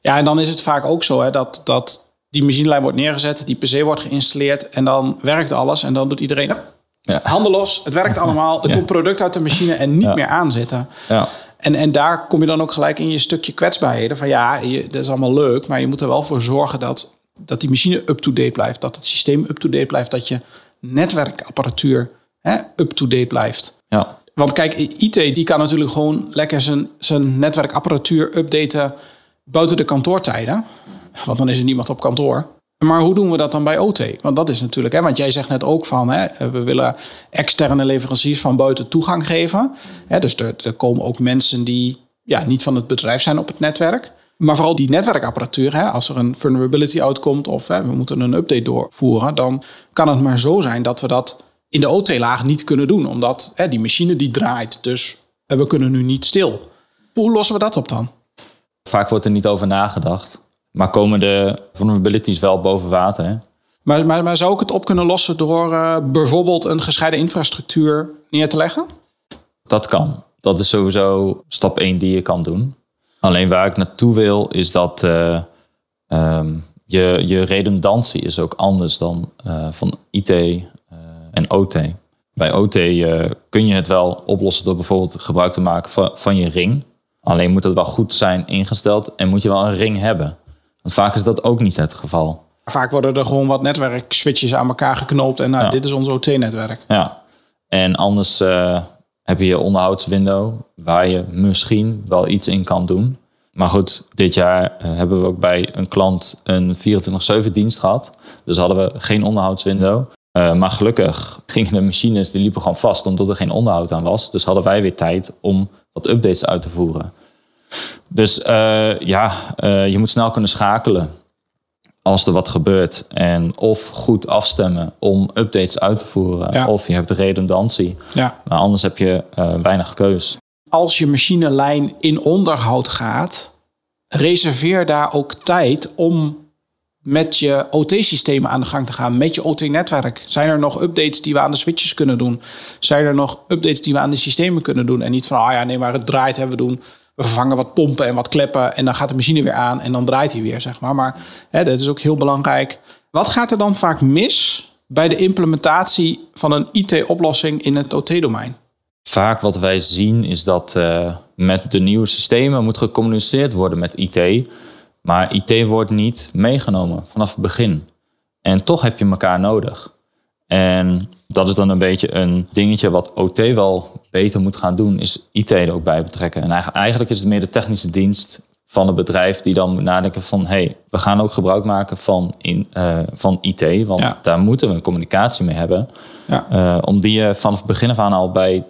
Ja, 0.00 0.16
en 0.18 0.24
dan 0.24 0.40
is 0.40 0.48
het 0.48 0.62
vaak 0.62 0.84
ook 0.84 1.04
zo 1.04 1.22
hè, 1.22 1.30
dat, 1.30 1.60
dat 1.64 2.06
die 2.30 2.44
machinelijn 2.44 2.82
wordt 2.82 2.96
neergezet, 2.96 3.42
die 3.46 3.56
PC 3.56 3.82
wordt 3.82 4.00
geïnstalleerd 4.00 4.68
en 4.68 4.84
dan 4.84 5.18
werkt 5.22 5.52
alles 5.52 5.82
en 5.82 5.92
dan 5.92 6.08
doet 6.08 6.20
iedereen 6.20 6.54
ja. 7.00 7.20
handen 7.22 7.52
los, 7.52 7.80
het 7.84 7.94
werkt 7.94 8.18
allemaal, 8.24 8.62
er 8.62 8.72
komt 8.72 8.86
product 8.86 9.20
uit 9.20 9.32
de 9.32 9.40
machine 9.40 9.74
en 9.74 9.96
niet 9.96 10.14
meer 10.14 10.26
aanzetten. 10.26 10.88
Ja. 11.08 11.28
En, 11.56 11.74
en 11.74 11.92
daar 11.92 12.26
kom 12.26 12.40
je 12.40 12.46
dan 12.46 12.60
ook 12.60 12.72
gelijk 12.72 12.98
in 12.98 13.10
je 13.10 13.18
stukje 13.18 13.52
kwetsbaarheden 13.52 14.16
van 14.16 14.28
ja, 14.28 14.56
je, 14.56 14.82
dat 14.82 15.02
is 15.02 15.08
allemaal 15.08 15.34
leuk, 15.34 15.66
maar 15.66 15.80
je 15.80 15.86
moet 15.86 16.00
er 16.00 16.08
wel 16.08 16.22
voor 16.22 16.42
zorgen 16.42 16.80
dat, 16.80 17.14
dat 17.40 17.60
die 17.60 17.68
machine 17.68 18.02
up-to-date 18.06 18.50
blijft, 18.50 18.80
dat 18.80 18.96
het 18.96 19.04
systeem 19.04 19.44
up-to-date 19.48 19.86
blijft, 19.86 20.10
dat 20.10 20.28
je 20.28 20.40
netwerkapparatuur 20.80 22.10
up-to-date 22.76 23.26
blijft. 23.26 23.76
Ja. 23.88 24.18
Want 24.34 24.52
kijk, 24.52 24.74
IT 24.78 25.14
die 25.14 25.44
kan 25.44 25.58
natuurlijk 25.58 25.90
gewoon 25.90 26.26
lekker 26.30 26.60
zijn, 26.60 26.90
zijn 26.98 27.38
netwerkapparatuur 27.38 28.36
updaten 28.36 28.94
buiten 29.44 29.76
de 29.76 29.84
kantoortijden. 29.84 30.64
Want 31.24 31.38
dan 31.38 31.48
is 31.48 31.58
er 31.58 31.64
niemand 31.64 31.90
op 31.90 32.00
kantoor. 32.00 32.46
Maar 32.84 33.00
hoe 33.00 33.14
doen 33.14 33.30
we 33.30 33.36
dat 33.36 33.52
dan 33.52 33.64
bij 33.64 33.78
OT? 33.78 34.02
Want 34.20 34.36
dat 34.36 34.48
is 34.48 34.60
natuurlijk, 34.60 34.94
hè, 34.94 35.02
want 35.02 35.16
jij 35.16 35.30
zegt 35.30 35.48
net 35.48 35.64
ook 35.64 35.86
van, 35.86 36.08
hè, 36.08 36.50
we 36.50 36.62
willen 36.62 36.96
externe 37.30 37.84
leveranciers 37.84 38.40
van 38.40 38.56
buiten 38.56 38.88
toegang 38.88 39.26
geven. 39.26 39.74
Hè, 40.06 40.18
dus 40.18 40.36
er, 40.36 40.72
komen 40.72 41.04
ook 41.04 41.18
mensen 41.18 41.64
die 41.64 42.00
ja, 42.22 42.44
niet 42.44 42.62
van 42.62 42.74
het 42.74 42.86
bedrijf 42.86 43.22
zijn 43.22 43.38
op 43.38 43.46
het 43.46 43.58
netwerk. 43.58 44.12
Maar 44.36 44.56
vooral 44.56 44.76
die 44.76 44.88
netwerkapparatuur, 44.90 45.74
hè, 45.74 45.90
als 45.90 46.08
er 46.08 46.16
een 46.16 46.34
vulnerability 46.38 47.02
uitkomt 47.02 47.48
of 47.48 47.68
hè, 47.68 47.82
we 47.82 47.92
moeten 47.92 48.20
een 48.20 48.32
update 48.32 48.62
doorvoeren, 48.62 49.34
dan 49.34 49.62
kan 49.92 50.08
het 50.08 50.20
maar 50.20 50.38
zo 50.38 50.60
zijn 50.60 50.82
dat 50.82 51.00
we 51.00 51.06
dat 51.06 51.42
in 51.68 51.80
de 51.80 51.88
OT-laag 51.88 52.44
niet 52.44 52.64
kunnen 52.64 52.88
doen, 52.88 53.06
omdat 53.06 53.52
hè, 53.54 53.68
die 53.68 53.80
machine 53.80 54.16
die 54.16 54.30
draait. 54.30 54.78
Dus 54.82 55.22
we 55.46 55.66
kunnen 55.66 55.90
nu 55.90 56.02
niet 56.02 56.24
stil. 56.24 56.70
Hoe 57.14 57.30
lossen 57.30 57.54
we 57.54 57.60
dat 57.60 57.76
op 57.76 57.88
dan? 57.88 58.10
Vaak 58.82 59.08
wordt 59.08 59.24
er 59.24 59.30
niet 59.30 59.46
over 59.46 59.66
nagedacht. 59.66 60.40
Maar 60.76 60.90
komen 60.90 61.20
de 61.20 61.58
vulnerabilities 61.72 62.38
wel 62.38 62.60
boven 62.60 62.88
water? 62.88 63.24
Hè? 63.24 63.36
Maar, 63.82 64.06
maar, 64.06 64.22
maar 64.22 64.36
zou 64.36 64.52
ik 64.52 64.60
het 64.60 64.70
op 64.70 64.84
kunnen 64.84 65.06
lossen 65.06 65.36
door 65.36 65.72
uh, 65.72 65.96
bijvoorbeeld 66.02 66.64
een 66.64 66.82
gescheiden 66.82 67.20
infrastructuur 67.20 68.10
neer 68.30 68.48
te 68.48 68.56
leggen? 68.56 68.86
Dat 69.62 69.86
kan. 69.86 70.24
Dat 70.40 70.60
is 70.60 70.68
sowieso 70.68 71.40
stap 71.48 71.78
1 71.78 71.98
die 71.98 72.14
je 72.14 72.22
kan 72.22 72.42
doen. 72.42 72.74
Alleen 73.20 73.48
waar 73.48 73.66
ik 73.66 73.76
naartoe 73.76 74.14
wil 74.14 74.48
is 74.48 74.70
dat 74.70 75.02
uh, 75.02 75.40
um, 76.08 76.64
je, 76.84 77.22
je 77.26 77.42
redundantie 77.42 78.22
is 78.22 78.38
ook 78.38 78.54
anders 78.54 78.98
dan 78.98 79.32
uh, 79.46 79.68
van 79.70 79.98
IT 80.10 80.30
en 81.30 81.50
OT. 81.50 81.78
Bij 82.34 82.52
OT 82.52 82.72
kun 83.48 83.66
je 83.66 83.74
het 83.74 83.86
wel 83.86 84.22
oplossen 84.26 84.64
door 84.64 84.74
bijvoorbeeld 84.74 85.20
gebruik 85.20 85.52
te 85.52 85.60
maken 85.60 85.90
van, 85.90 86.10
van 86.14 86.36
je 86.36 86.48
ring. 86.48 86.84
Alleen 87.20 87.52
moet 87.52 87.64
het 87.64 87.74
wel 87.74 87.84
goed 87.84 88.14
zijn 88.14 88.46
ingesteld 88.46 89.14
en 89.14 89.28
moet 89.28 89.42
je 89.42 89.48
wel 89.48 89.66
een 89.66 89.76
ring 89.76 89.98
hebben. 89.98 90.38
Want 90.86 90.98
vaak 90.98 91.14
is 91.14 91.22
dat 91.22 91.44
ook 91.44 91.60
niet 91.60 91.76
het 91.76 91.94
geval. 91.94 92.44
Vaak 92.64 92.90
worden 92.90 93.14
er 93.14 93.26
gewoon 93.26 93.46
wat 93.46 93.62
netwerkswitches 93.62 94.54
aan 94.54 94.68
elkaar 94.68 94.96
geknoopt 94.96 95.40
en 95.40 95.50
nou, 95.50 95.64
ja. 95.64 95.70
dit 95.70 95.84
is 95.84 95.92
ons 95.92 96.08
OT-netwerk. 96.08 96.84
Ja, 96.88 97.22
en 97.68 97.94
anders 97.94 98.40
uh, 98.40 98.80
heb 99.22 99.38
je 99.38 99.46
je 99.46 99.58
onderhoudswindow 99.58 100.54
waar 100.74 101.08
je 101.08 101.24
misschien 101.30 102.04
wel 102.08 102.28
iets 102.28 102.48
in 102.48 102.64
kan 102.64 102.86
doen. 102.86 103.16
Maar 103.52 103.68
goed, 103.68 104.06
dit 104.14 104.34
jaar 104.34 104.62
uh, 104.62 104.96
hebben 104.96 105.20
we 105.20 105.26
ook 105.26 105.38
bij 105.38 105.68
een 105.72 105.88
klant 105.88 106.40
een 106.44 106.76
24-7 107.46 107.50
dienst 107.52 107.78
gehad. 107.78 108.10
Dus 108.44 108.56
hadden 108.56 108.76
we 108.76 108.92
geen 109.00 109.24
onderhoudswindow. 109.24 110.04
Uh, 110.32 110.52
maar 110.52 110.70
gelukkig 110.70 111.40
gingen 111.46 111.72
de 111.72 111.80
machines, 111.80 112.30
die 112.30 112.42
liepen 112.42 112.60
gewoon 112.60 112.76
vast 112.76 113.06
omdat 113.06 113.28
er 113.28 113.36
geen 113.36 113.50
onderhoud 113.50 113.92
aan 113.92 114.02
was. 114.02 114.30
Dus 114.30 114.44
hadden 114.44 114.64
wij 114.64 114.82
weer 114.82 114.96
tijd 114.96 115.36
om 115.40 115.70
wat 115.92 116.08
updates 116.08 116.46
uit 116.46 116.62
te 116.62 116.70
voeren. 116.70 117.12
Dus 118.10 118.38
uh, 118.38 118.98
ja, 118.98 119.32
uh, 119.64 119.88
je 119.88 119.98
moet 119.98 120.10
snel 120.10 120.30
kunnen 120.30 120.50
schakelen 120.50 121.10
als 122.02 122.26
er 122.26 122.32
wat 122.32 122.48
gebeurt. 122.48 123.06
En 123.08 123.58
of 123.58 123.88
goed 123.88 124.26
afstemmen 124.26 124.92
om 124.98 125.30
updates 125.34 125.80
uit 125.80 125.98
te 125.98 126.06
voeren. 126.06 126.52
Ja. 126.52 126.66
Of 126.66 126.86
je 126.86 126.94
hebt 126.94 127.10
redundantie. 127.10 127.96
Ja. 128.14 128.40
Maar 128.44 128.58
anders 128.58 128.82
heb 128.82 128.98
je 128.98 129.24
uh, 129.38 129.54
weinig 129.54 129.94
keus. 129.94 130.36
als 130.68 130.98
je 130.98 131.06
machinelijn 131.06 131.94
in 132.00 132.20
onderhoud 132.20 132.88
gaat, 132.88 133.52
reserveer 134.08 134.86
daar 134.86 135.12
ook 135.12 135.34
tijd 135.34 135.92
om 135.94 136.44
met 137.06 137.38
je 137.38 137.66
OT-systemen 137.70 138.50
aan 138.50 138.60
de 138.60 138.66
gang 138.66 138.86
te 138.86 138.92
gaan, 138.92 139.16
met 139.16 139.34
je 139.34 139.44
OT-netwerk. 139.44 140.24
Zijn 140.26 140.48
er 140.48 140.58
nog 140.58 140.82
updates 140.82 141.22
die 141.22 141.32
we 141.32 141.40
aan 141.40 141.50
de 141.50 141.56
switches 141.56 141.94
kunnen 141.94 142.18
doen? 142.18 142.40
Zijn 142.78 143.04
er 143.04 143.14
nog 143.14 143.40
updates 143.48 143.82
die 143.82 143.92
we 143.92 143.98
aan 143.98 144.10
de 144.10 144.16
systemen 144.16 144.62
kunnen 144.62 144.86
doen? 144.86 145.02
En 145.02 145.10
niet 145.10 145.26
van, 145.26 145.38
ah 145.38 145.52
ja, 145.52 145.64
nee, 145.64 145.78
maar 145.78 145.92
het 145.92 146.06
draait, 146.06 146.36
hebben 146.36 146.56
we 146.56 146.64
doen. 146.64 146.82
We 147.16 147.22
vervangen 147.22 147.56
wat 147.56 147.74
pompen 147.74 148.06
en 148.06 148.14
wat 148.14 148.28
kleppen 148.28 148.76
en 148.76 148.84
dan 148.84 148.94
gaat 148.94 149.08
de 149.08 149.14
machine 149.14 149.42
weer 149.42 149.52
aan 149.52 149.80
en 149.80 149.92
dan 149.92 150.04
draait 150.04 150.32
hij 150.32 150.42
weer, 150.42 150.60
zeg 150.60 150.80
maar. 150.80 150.94
Maar 150.94 151.16
hè, 151.50 151.64
dat 151.64 151.80
is 151.80 151.88
ook 151.88 152.00
heel 152.00 152.16
belangrijk. 152.16 152.78
Wat 153.10 153.28
gaat 153.28 153.50
er 153.50 153.58
dan 153.58 153.74
vaak 153.74 154.00
mis 154.00 154.68
bij 154.86 155.08
de 155.08 155.16
implementatie 155.16 156.28
van 156.34 156.52
een 156.52 156.68
IT-oplossing 156.72 157.62
in 157.62 157.76
het 157.76 157.94
OT-domein? 157.94 158.56
Vaak 159.02 159.40
wat 159.40 159.58
wij 159.58 159.80
zien 159.80 160.24
is 160.24 160.44
dat 160.44 160.74
uh, 160.76 161.16
met 161.36 161.70
de 161.70 161.78
nieuwe 161.78 162.06
systemen 162.06 162.64
moet 162.64 162.76
gecommuniceerd 162.76 163.52
worden 163.52 163.78
met 163.78 163.94
IT. 163.94 164.48
Maar 165.00 165.34
IT 165.34 165.66
wordt 165.66 165.90
niet 165.90 166.30
meegenomen 166.32 167.04
vanaf 167.06 167.30
het 167.30 167.42
begin. 167.42 167.88
En 168.42 168.64
toch 168.64 168.82
heb 168.82 168.98
je 168.98 169.08
elkaar 169.08 169.40
nodig. 169.40 169.95
En 170.46 171.10
dat 171.28 171.48
is 171.48 171.54
dan 171.54 171.68
een 171.68 171.78
beetje 171.78 172.14
een 172.14 172.48
dingetje 172.52 172.90
wat 172.90 173.12
OT 173.12 173.36
wel 173.36 174.00
beter 174.10 174.40
moet 174.40 174.56
gaan 174.56 174.76
doen, 174.76 174.98
is 174.98 175.28
IT 175.32 175.50
er 175.50 175.72
ook 175.72 175.84
bij 175.84 176.02
betrekken. 176.02 176.42
En 176.42 176.50
eigenlijk 176.72 177.10
is 177.10 177.18
het 177.18 177.28
meer 177.28 177.40
de 177.40 177.48
technische 177.48 177.90
dienst 177.90 178.42
van 178.66 178.86
het 178.86 178.96
bedrijf 178.96 179.40
die 179.40 179.54
dan 179.54 179.72
moet 179.72 179.82
nadenken 179.82 180.22
van 180.22 180.40
hé, 180.40 180.46
hey, 180.46 180.76
we 180.90 180.98
gaan 180.98 181.20
ook 181.20 181.32
gebruik 181.32 181.64
maken 181.64 181.96
van, 181.96 182.34
in, 182.38 182.66
uh, 182.72 182.98
van 183.12 183.38
IT, 183.40 183.86
want 183.86 184.14
daar 184.22 184.38
moeten 184.38 184.68
we 184.68 184.74
een 184.74 184.82
communicatie 184.82 185.44
mee 185.44 185.54
hebben. 185.54 185.88
Ja. 186.24 186.46
Uh, 186.52 186.78
om 186.80 187.00
die 187.00 187.34
van 187.34 187.52
het 187.52 187.64
begin 187.64 187.90
af 187.90 187.98
aan 187.98 188.12
al 188.12 188.30
bij 188.30 188.64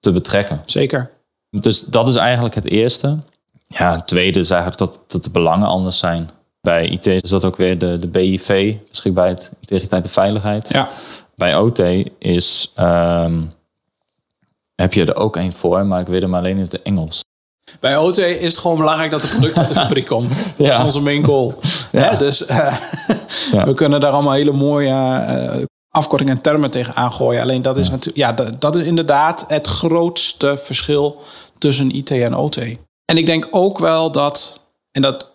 te 0.00 0.12
betrekken. 0.12 0.62
Zeker. 0.64 1.10
Dus 1.50 1.80
dat 1.80 2.08
is 2.08 2.14
eigenlijk 2.14 2.54
het 2.54 2.68
eerste. 2.68 3.18
Ja, 3.66 3.92
het 3.92 4.06
tweede 4.06 4.38
is 4.38 4.50
eigenlijk 4.50 4.80
dat, 4.80 5.00
dat 5.06 5.24
de 5.24 5.30
belangen 5.30 5.68
anders 5.68 5.98
zijn. 5.98 6.30
Bij 6.60 6.86
IT 6.86 7.06
is 7.06 7.30
dat 7.30 7.44
ook 7.44 7.56
weer 7.56 7.78
de, 7.78 7.98
de 7.98 8.06
BIV, 8.06 8.76
beschikbaarheid, 8.90 9.50
integriteit 9.60 10.04
en 10.04 10.10
veiligheid. 10.10 10.68
Ja. 10.68 10.88
Bij 11.34 11.56
OT 11.56 11.82
is, 12.18 12.72
um, 12.78 13.52
heb 14.74 14.92
je 14.92 15.04
er 15.04 15.16
ook 15.16 15.36
één 15.36 15.52
voor, 15.52 15.86
maar 15.86 16.00
ik 16.00 16.06
weet 16.06 16.22
hem 16.22 16.34
alleen 16.34 16.56
in 16.56 16.62
het 16.62 16.82
Engels. 16.82 17.24
Bij 17.80 17.96
OT 17.96 18.18
is 18.18 18.52
het 18.52 18.58
gewoon 18.58 18.76
belangrijk 18.76 19.10
dat 19.10 19.22
het 19.22 19.30
product 19.30 19.58
uit 19.58 19.68
de 19.68 19.74
fabriek 19.84 20.06
komt. 20.06 20.52
ja. 20.56 20.68
Dat 20.68 20.78
is 20.78 20.84
onze 20.84 21.02
main 21.02 21.24
goal. 21.24 21.58
Ja. 21.92 22.16
dus 22.16 22.48
uh, 22.48 22.56
ja. 23.52 23.64
we 23.64 23.74
kunnen 23.74 24.00
daar 24.00 24.12
allemaal 24.12 24.32
hele 24.32 24.52
mooie 24.52 24.88
uh, 25.58 25.64
afkortingen 25.88 26.36
en 26.36 26.42
termen 26.42 26.70
tegen 26.70 26.94
aangooien. 26.94 27.42
Alleen 27.42 27.62
dat 27.62 27.78
is, 27.78 27.90
natuurlijk, 27.90 28.16
ja, 28.16 28.32
dat, 28.32 28.60
dat 28.60 28.76
is 28.76 28.86
inderdaad 28.86 29.44
het 29.48 29.66
grootste 29.66 30.58
verschil 30.58 31.22
tussen 31.58 31.90
IT 31.90 32.10
en 32.10 32.34
OT. 32.34 32.56
En 33.04 33.16
ik 33.16 33.26
denk 33.26 33.48
ook 33.50 33.78
wel 33.78 34.12
dat, 34.12 34.60
en 34.98 35.04
dat 35.04 35.32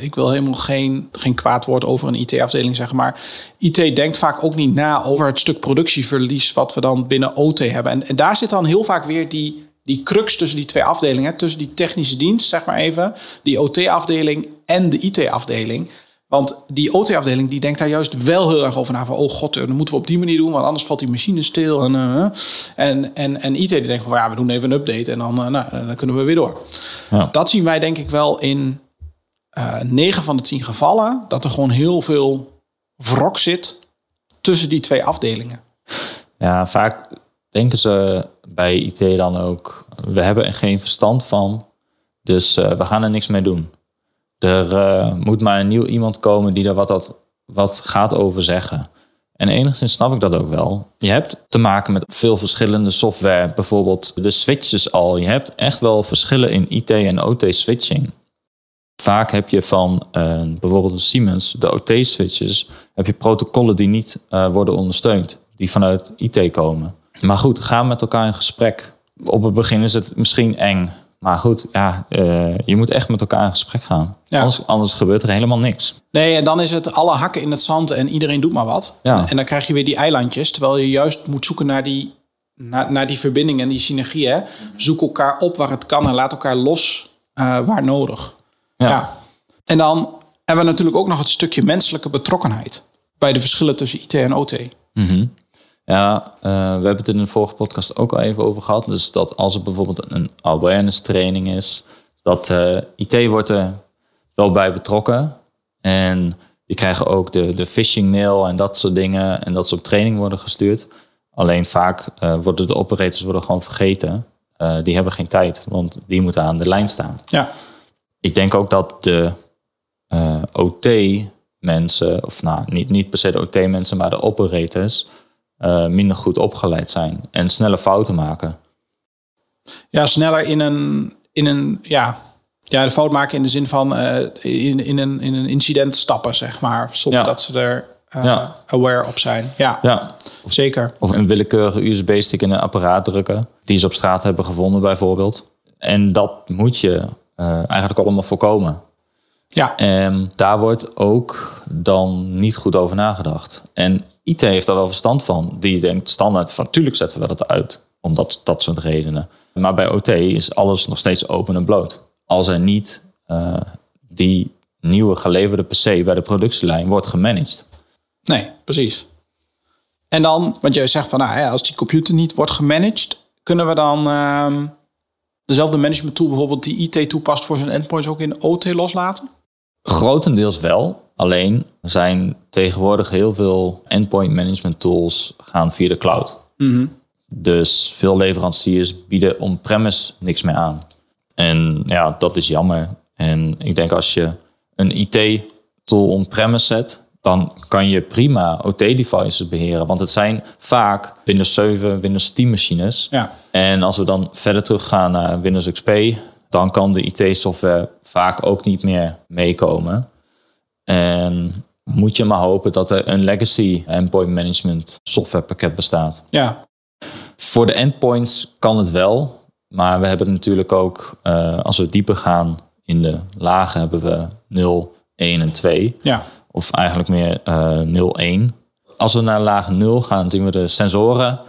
ik 0.00 0.14
wil 0.14 0.30
helemaal 0.30 0.54
geen, 0.54 1.08
geen 1.12 1.34
kwaad 1.34 1.64
woord 1.64 1.84
over 1.84 2.08
een 2.08 2.14
IT-afdeling 2.14 2.76
zeggen, 2.76 2.96
maar 2.96 3.20
IT 3.58 3.96
denkt 3.96 4.18
vaak 4.18 4.44
ook 4.44 4.54
niet 4.54 4.74
na 4.74 5.04
over 5.04 5.26
het 5.26 5.38
stuk 5.38 5.60
productieverlies 5.60 6.52
wat 6.52 6.74
we 6.74 6.80
dan 6.80 7.06
binnen 7.06 7.36
OT 7.36 7.58
hebben. 7.58 7.92
En, 7.92 8.06
en 8.06 8.16
daar 8.16 8.36
zit 8.36 8.50
dan 8.50 8.64
heel 8.64 8.84
vaak 8.84 9.04
weer 9.04 9.28
die, 9.28 9.68
die 9.82 10.02
crux 10.02 10.36
tussen 10.36 10.56
die 10.56 10.66
twee 10.66 10.84
afdelingen, 10.84 11.36
tussen 11.36 11.58
die 11.58 11.74
technische 11.74 12.16
dienst, 12.16 12.48
zeg 12.48 12.64
maar 12.64 12.76
even, 12.76 13.14
die 13.42 13.60
OT-afdeling 13.60 14.48
en 14.66 14.90
de 14.90 14.98
IT-afdeling. 14.98 15.90
Want 16.28 16.64
die 16.68 16.92
OT-afdeling 16.92 17.50
die 17.50 17.60
denkt 17.60 17.78
daar 17.78 17.88
juist 17.88 18.22
wel 18.22 18.48
heel 18.48 18.64
erg 18.64 18.76
over 18.76 18.92
na. 18.92 19.04
Van, 19.04 19.16
oh 19.16 19.30
god, 19.30 19.54
dat 19.54 19.68
moeten 19.68 19.94
we 19.94 20.00
op 20.00 20.06
die 20.06 20.18
manier 20.18 20.36
doen, 20.36 20.50
want 20.50 20.64
anders 20.64 20.84
valt 20.84 20.98
die 20.98 21.08
machine 21.08 21.42
stil. 21.42 21.82
En, 21.82 21.94
uh, 21.94 22.28
en, 22.76 23.14
en, 23.14 23.40
en 23.40 23.54
IT 23.54 23.68
die 23.68 23.82
denkt 23.82 24.04
van, 24.04 24.16
ja, 24.16 24.30
we 24.30 24.36
doen 24.36 24.50
even 24.50 24.70
een 24.70 24.78
update 24.78 25.12
en 25.12 25.18
dan, 25.18 25.40
uh, 25.40 25.46
nou, 25.46 25.86
dan 25.86 25.94
kunnen 25.96 26.16
we 26.16 26.22
weer 26.22 26.34
door. 26.34 26.58
Ja. 27.10 27.28
Dat 27.32 27.50
zien 27.50 27.64
wij 27.64 27.78
denk 27.78 27.98
ik 27.98 28.10
wel 28.10 28.38
in 28.38 28.80
uh, 29.58 29.80
9 29.80 30.22
van 30.22 30.36
de 30.36 30.42
10 30.42 30.62
gevallen. 30.62 31.24
Dat 31.28 31.44
er 31.44 31.50
gewoon 31.50 31.70
heel 31.70 32.00
veel 32.00 32.52
wrok 32.96 33.38
zit 33.38 33.78
tussen 34.40 34.68
die 34.68 34.80
twee 34.80 35.04
afdelingen. 35.04 35.60
Ja, 36.38 36.66
vaak 36.66 37.08
denken 37.50 37.78
ze 37.78 38.26
bij 38.48 38.76
IT 38.76 39.16
dan 39.16 39.36
ook, 39.36 39.86
we 40.06 40.20
hebben 40.20 40.46
er 40.46 40.52
geen 40.52 40.80
verstand 40.80 41.24
van. 41.24 41.66
Dus 42.22 42.54
we 42.54 42.84
gaan 42.84 43.02
er 43.02 43.10
niks 43.10 43.26
mee 43.26 43.42
doen. 43.42 43.70
Er 44.38 44.72
uh, 44.72 45.14
moet 45.14 45.40
maar 45.40 45.60
een 45.60 45.66
nieuw 45.66 45.84
iemand 45.84 46.20
komen 46.20 46.54
die 46.54 46.66
er 46.66 46.74
wat, 46.74 46.88
wat, 46.88 47.16
wat 47.44 47.80
gaat 47.84 48.14
over 48.14 48.42
zeggen. 48.42 48.86
En 49.36 49.48
enigszins 49.48 49.92
snap 49.92 50.12
ik 50.14 50.20
dat 50.20 50.36
ook 50.36 50.48
wel. 50.48 50.86
Je 50.98 51.10
hebt 51.10 51.36
te 51.48 51.58
maken 51.58 51.92
met 51.92 52.04
veel 52.08 52.36
verschillende 52.36 52.90
software, 52.90 53.52
bijvoorbeeld 53.54 54.22
de 54.22 54.30
switches 54.30 54.92
al. 54.92 55.16
Je 55.16 55.26
hebt 55.26 55.54
echt 55.54 55.80
wel 55.80 56.02
verschillen 56.02 56.50
in 56.50 56.66
IT 56.68 56.90
en 56.90 57.22
OT 57.22 57.44
switching. 57.48 58.10
Vaak 59.04 59.30
heb 59.30 59.48
je 59.48 59.62
van 59.62 60.02
uh, 60.12 60.42
bijvoorbeeld 60.60 60.92
een 60.92 60.98
Siemens, 60.98 61.54
de 61.58 61.72
OT-switches, 61.72 62.68
heb 62.94 63.06
je 63.06 63.12
protocollen 63.12 63.76
die 63.76 63.88
niet 63.88 64.20
uh, 64.30 64.52
worden 64.52 64.76
ondersteund, 64.76 65.40
die 65.56 65.70
vanuit 65.70 66.12
IT 66.16 66.50
komen. 66.50 66.94
Maar 67.20 67.36
goed, 67.36 67.58
ga 67.58 67.82
met 67.82 68.00
elkaar 68.00 68.26
in 68.26 68.34
gesprek. 68.34 68.92
Op 69.24 69.42
het 69.42 69.54
begin 69.54 69.82
is 69.82 69.94
het 69.94 70.16
misschien 70.16 70.56
eng. 70.56 70.90
Maar 71.18 71.38
goed, 71.38 71.66
ja, 71.72 72.06
uh, 72.08 72.58
je 72.64 72.76
moet 72.76 72.90
echt 72.90 73.08
met 73.08 73.20
elkaar 73.20 73.44
in 73.44 73.50
gesprek 73.50 73.82
gaan. 73.82 74.16
Ja. 74.28 74.38
Anders, 74.38 74.66
anders, 74.66 74.92
gebeurt 74.92 75.22
er 75.22 75.28
helemaal 75.28 75.58
niks. 75.58 75.94
Nee, 76.10 76.36
en 76.36 76.44
dan 76.44 76.60
is 76.60 76.70
het 76.70 76.92
alle 76.92 77.12
hakken 77.12 77.42
in 77.42 77.50
het 77.50 77.60
zand 77.60 77.90
en 77.90 78.08
iedereen 78.08 78.40
doet 78.40 78.52
maar 78.52 78.64
wat. 78.64 78.98
Ja. 79.02 79.28
En 79.28 79.36
dan 79.36 79.44
krijg 79.44 79.66
je 79.66 79.72
weer 79.72 79.84
die 79.84 79.96
eilandjes. 79.96 80.50
Terwijl 80.50 80.76
je 80.76 80.90
juist 80.90 81.26
moet 81.26 81.46
zoeken 81.46 81.66
naar 81.66 81.82
die, 81.82 82.14
naar, 82.54 82.92
naar 82.92 83.06
die 83.06 83.18
verbinding 83.18 83.60
en 83.60 83.68
die 83.68 83.78
synergie. 83.78 84.28
Hè? 84.28 84.40
Zoek 84.76 85.00
elkaar 85.00 85.38
op 85.38 85.56
waar 85.56 85.70
het 85.70 85.86
kan 85.86 86.08
en 86.08 86.14
laat 86.14 86.32
elkaar 86.32 86.56
los 86.56 87.08
uh, 87.34 87.58
waar 87.60 87.84
nodig. 87.84 88.42
Ja. 88.84 88.90
ja. 88.90 89.16
En 89.64 89.78
dan 89.78 90.22
hebben 90.44 90.64
we 90.64 90.70
natuurlijk 90.70 90.96
ook 90.96 91.08
nog 91.08 91.18
het 91.18 91.28
stukje 91.28 91.62
menselijke 91.62 92.08
betrokkenheid. 92.08 92.84
Bij 93.18 93.32
de 93.32 93.40
verschillen 93.40 93.76
tussen 93.76 94.00
IT 94.00 94.14
en 94.14 94.32
OT. 94.32 94.58
Mm 94.92 95.06
-hmm. 95.06 95.34
Ja, 95.84 96.24
uh, 96.26 96.32
we 96.42 96.48
hebben 96.58 96.96
het 96.96 97.08
in 97.08 97.18
de 97.18 97.26
vorige 97.26 97.54
podcast 97.54 97.96
ook 97.96 98.12
al 98.12 98.20
even 98.20 98.44
over 98.44 98.62
gehad. 98.62 98.86
Dus 98.86 99.10
dat 99.10 99.36
als 99.36 99.54
er 99.54 99.62
bijvoorbeeld 99.62 100.10
een 100.10 100.30
awareness 100.40 101.00
training 101.00 101.48
is, 101.48 101.84
dat 102.22 102.48
uh, 102.48 102.78
IT 102.96 103.26
wordt 103.26 103.48
er 103.48 103.72
wel 104.34 104.50
bij 104.50 104.72
betrokken. 104.72 105.36
En 105.80 106.32
die 106.66 106.76
krijgen 106.76 107.06
ook 107.06 107.32
de, 107.32 107.54
de 107.54 107.66
phishing 107.66 108.10
mail 108.10 108.48
en 108.48 108.56
dat 108.56 108.78
soort 108.78 108.94
dingen. 108.94 109.42
En 109.42 109.52
dat 109.52 109.68
ze 109.68 109.74
op 109.74 109.82
training 109.82 110.16
worden 110.16 110.38
gestuurd. 110.38 110.86
Alleen 111.30 111.64
vaak 111.64 112.08
uh, 112.20 112.36
worden 112.42 112.66
de 112.66 112.74
operators 112.74 113.22
worden 113.22 113.42
gewoon 113.42 113.62
vergeten. 113.62 114.26
die 114.82 114.94
hebben 114.94 115.12
geen 115.12 115.26
tijd, 115.26 115.64
want 115.68 115.98
die 116.06 116.22
moeten 116.22 116.42
aan 116.42 116.58
de 116.58 116.68
lijn 116.68 116.88
staan. 116.88 117.18
Ja. 117.24 117.50
Ik 118.24 118.34
denk 118.34 118.54
ook 118.54 118.70
dat 118.70 119.02
de 119.02 119.32
OT-mensen, 120.52 122.24
of 122.24 122.42
nou 122.42 122.62
niet, 122.66 122.90
niet 122.90 123.10
per 123.10 123.18
se 123.18 123.30
de 123.30 123.40
OT-mensen, 123.40 123.96
maar 123.96 124.10
de 124.10 124.22
operators 124.22 125.06
uh, 125.58 125.86
minder 125.86 126.16
goed 126.16 126.38
opgeleid 126.38 126.90
zijn 126.90 127.20
en 127.30 127.48
snelle 127.48 127.78
fouten 127.78 128.14
maken. 128.14 128.58
Ja, 129.90 130.06
sneller 130.06 130.40
in 130.40 130.60
een, 130.60 131.12
in 131.32 131.46
een 131.46 131.78
ja, 131.82 132.18
ja, 132.60 132.84
de 132.84 132.90
fout 132.90 133.12
maken 133.12 133.36
in 133.36 133.42
de 133.42 133.48
zin 133.48 133.66
van 133.66 133.98
uh, 133.98 134.20
in, 134.40 134.84
in, 134.84 134.98
een, 134.98 135.20
in 135.20 135.34
een 135.34 135.48
incident 135.48 135.96
stappen, 135.96 136.34
zeg 136.34 136.60
maar. 136.60 136.88
Zonder 136.92 137.24
dat 137.24 137.40
ze 137.40 137.60
er 137.60 137.88
uh, 138.16 138.24
ja. 138.24 138.56
aware 138.66 139.06
op 139.06 139.18
zijn. 139.18 139.52
Ja, 139.56 139.78
ja. 139.82 140.14
zeker. 140.44 140.92
Of 140.98 141.12
een 141.12 141.26
willekeurige 141.26 141.88
USB-stick 141.88 142.42
in 142.42 142.50
een 142.50 142.60
apparaat 142.60 143.04
drukken. 143.04 143.48
Die 143.64 143.78
ze 143.78 143.86
op 143.86 143.94
straat 143.94 144.22
hebben 144.22 144.44
gevonden 144.44 144.80
bijvoorbeeld. 144.80 145.52
En 145.78 146.12
dat 146.12 146.48
moet 146.48 146.78
je 146.78 147.08
eigenlijk 147.36 147.98
allemaal 147.98 148.22
voorkomen. 148.22 148.82
Ja. 149.48 149.76
En 149.76 150.32
daar 150.34 150.58
wordt 150.58 150.96
ook 150.96 151.62
dan 151.70 152.38
niet 152.38 152.56
goed 152.56 152.76
over 152.76 152.96
nagedacht. 152.96 153.62
En 153.72 154.04
IT 154.22 154.40
heeft 154.40 154.66
daar 154.66 154.76
wel 154.76 154.86
verstand 154.86 155.22
van. 155.22 155.56
Die 155.60 155.80
denkt 155.80 156.08
standaard 156.08 156.52
van, 156.52 156.70
tuurlijk 156.70 156.96
zetten 156.96 157.20
we 157.20 157.26
dat 157.26 157.48
uit. 157.48 157.86
Omdat 158.00 158.40
dat 158.44 158.62
soort 158.62 158.78
redenen. 158.78 159.28
Maar 159.52 159.74
bij 159.74 159.90
OT 159.90 160.08
is 160.08 160.54
alles 160.54 160.86
nog 160.86 160.98
steeds 160.98 161.28
open 161.28 161.56
en 161.56 161.64
bloot. 161.64 162.02
Als 162.26 162.46
er 162.46 162.60
niet 162.60 163.02
uh, 163.26 163.56
die 164.08 164.54
nieuwe 164.80 165.16
geleverde 165.16 165.62
PC 165.62 166.04
bij 166.04 166.14
de 166.14 166.22
productielijn 166.22 166.88
wordt 166.88 167.06
gemanaged. 167.06 167.66
Nee, 168.22 168.50
precies. 168.64 169.06
En 170.08 170.22
dan, 170.22 170.56
want 170.60 170.74
jij 170.74 170.86
zegt 170.86 171.08
van, 171.08 171.18
nou, 171.18 171.50
als 171.50 171.62
die 171.62 171.74
computer 171.74 172.14
niet 172.14 172.34
wordt 172.34 172.50
gemanaged, 172.50 173.18
kunnen 173.42 173.68
we 173.68 173.74
dan 173.74 174.08
uh, 174.08 174.56
dezelfde 175.44 175.76
management 175.76 176.14
tool 176.14 176.28
bijvoorbeeld 176.28 176.62
die 176.62 176.90
IT 176.90 177.08
toepast 177.10 177.44
voor 177.44 177.56
zijn 177.56 177.70
endpoints 177.70 178.08
ook 178.08 178.20
in 178.20 178.42
OT 178.42 178.74
loslaten? 178.74 179.28
Grotendeels 179.82 180.58
wel. 180.58 181.02
Alleen 181.16 181.64
zijn 181.82 182.36
tegenwoordig 182.50 183.10
heel 183.10 183.34
veel 183.34 183.82
endpoint 183.86 184.32
management 184.32 184.80
tools 184.80 185.34
gaan 185.38 185.72
via 185.72 185.88
de 185.88 185.96
cloud. 185.96 186.40
Mhm. 186.56 186.86
Dus 187.26 187.92
veel 187.96 188.16
leveranciers 188.16 189.06
bieden 189.06 189.40
on-premise 189.40 190.12
niks 190.18 190.42
meer 190.42 190.54
aan. 190.54 190.82
En 191.34 191.82
ja, 191.86 192.16
dat 192.18 192.36
is 192.36 192.48
jammer. 192.48 192.88
En 193.14 193.54
ik 193.58 193.74
denk 193.74 193.92
als 193.92 194.14
je 194.14 194.32
een 194.74 194.90
IT-tool 194.90 196.08
on-premise 196.08 196.66
zet, 196.66 197.03
dan 197.24 197.52
kan 197.68 197.88
je 197.88 198.00
prima 198.00 198.60
OT-devices 198.62 199.48
beheren. 199.48 199.86
Want 199.86 200.00
het 200.00 200.10
zijn 200.10 200.42
vaak 200.58 201.14
Windows 201.24 201.54
7, 201.54 202.00
Windows 202.00 202.30
10 202.30 202.50
machines. 202.50 203.08
Ja. 203.10 203.32
En 203.50 203.82
als 203.82 203.96
we 203.96 204.04
dan 204.04 204.28
verder 204.32 204.62
teruggaan 204.62 205.10
naar 205.12 205.40
Windows 205.40 205.72
XP, 205.72 205.90
dan 206.48 206.70
kan 206.70 206.92
de 206.92 207.02
IT-software 207.02 207.88
vaak 208.02 208.46
ook 208.46 208.64
niet 208.64 208.82
meer 208.82 209.16
meekomen. 209.26 210.08
En 210.84 211.64
moet 211.84 212.16
je 212.16 212.24
maar 212.24 212.38
hopen 212.38 212.72
dat 212.72 212.90
er 212.90 213.08
een 213.08 213.24
legacy 213.24 213.84
endpoint 213.86 214.30
management 214.30 215.00
softwarepakket 215.02 215.74
bestaat. 215.74 216.24
Ja, 216.30 216.66
Voor 217.36 217.66
de 217.66 217.72
endpoints 217.72 218.54
kan 218.58 218.76
het 218.78 218.90
wel, 218.90 219.40
maar 219.68 220.00
we 220.00 220.06
hebben 220.06 220.32
natuurlijk 220.32 220.72
ook, 220.72 221.18
eh, 221.22 221.58
als 221.58 221.78
we 221.78 221.86
dieper 221.86 222.16
gaan 222.16 222.58
in 222.84 223.02
de 223.02 223.20
lagen, 223.36 223.80
hebben 223.80 224.00
we 224.00 224.26
0, 224.48 224.94
1 225.16 225.40
en 225.40 225.52
2. 225.52 225.96
ja. 226.02 226.24
Of 226.56 226.70
eigenlijk 226.70 227.08
meer 227.08 227.40
eh 227.44 227.80
0-1. 228.50 228.52
Als 228.96 229.14
we 229.14 229.20
naar 229.20 229.40
laag 229.40 229.70
0 229.70 230.02
gaan, 230.02 230.30
zien 230.30 230.44
we 230.44 230.50
de 230.50 230.68
sensoren. 230.68 231.40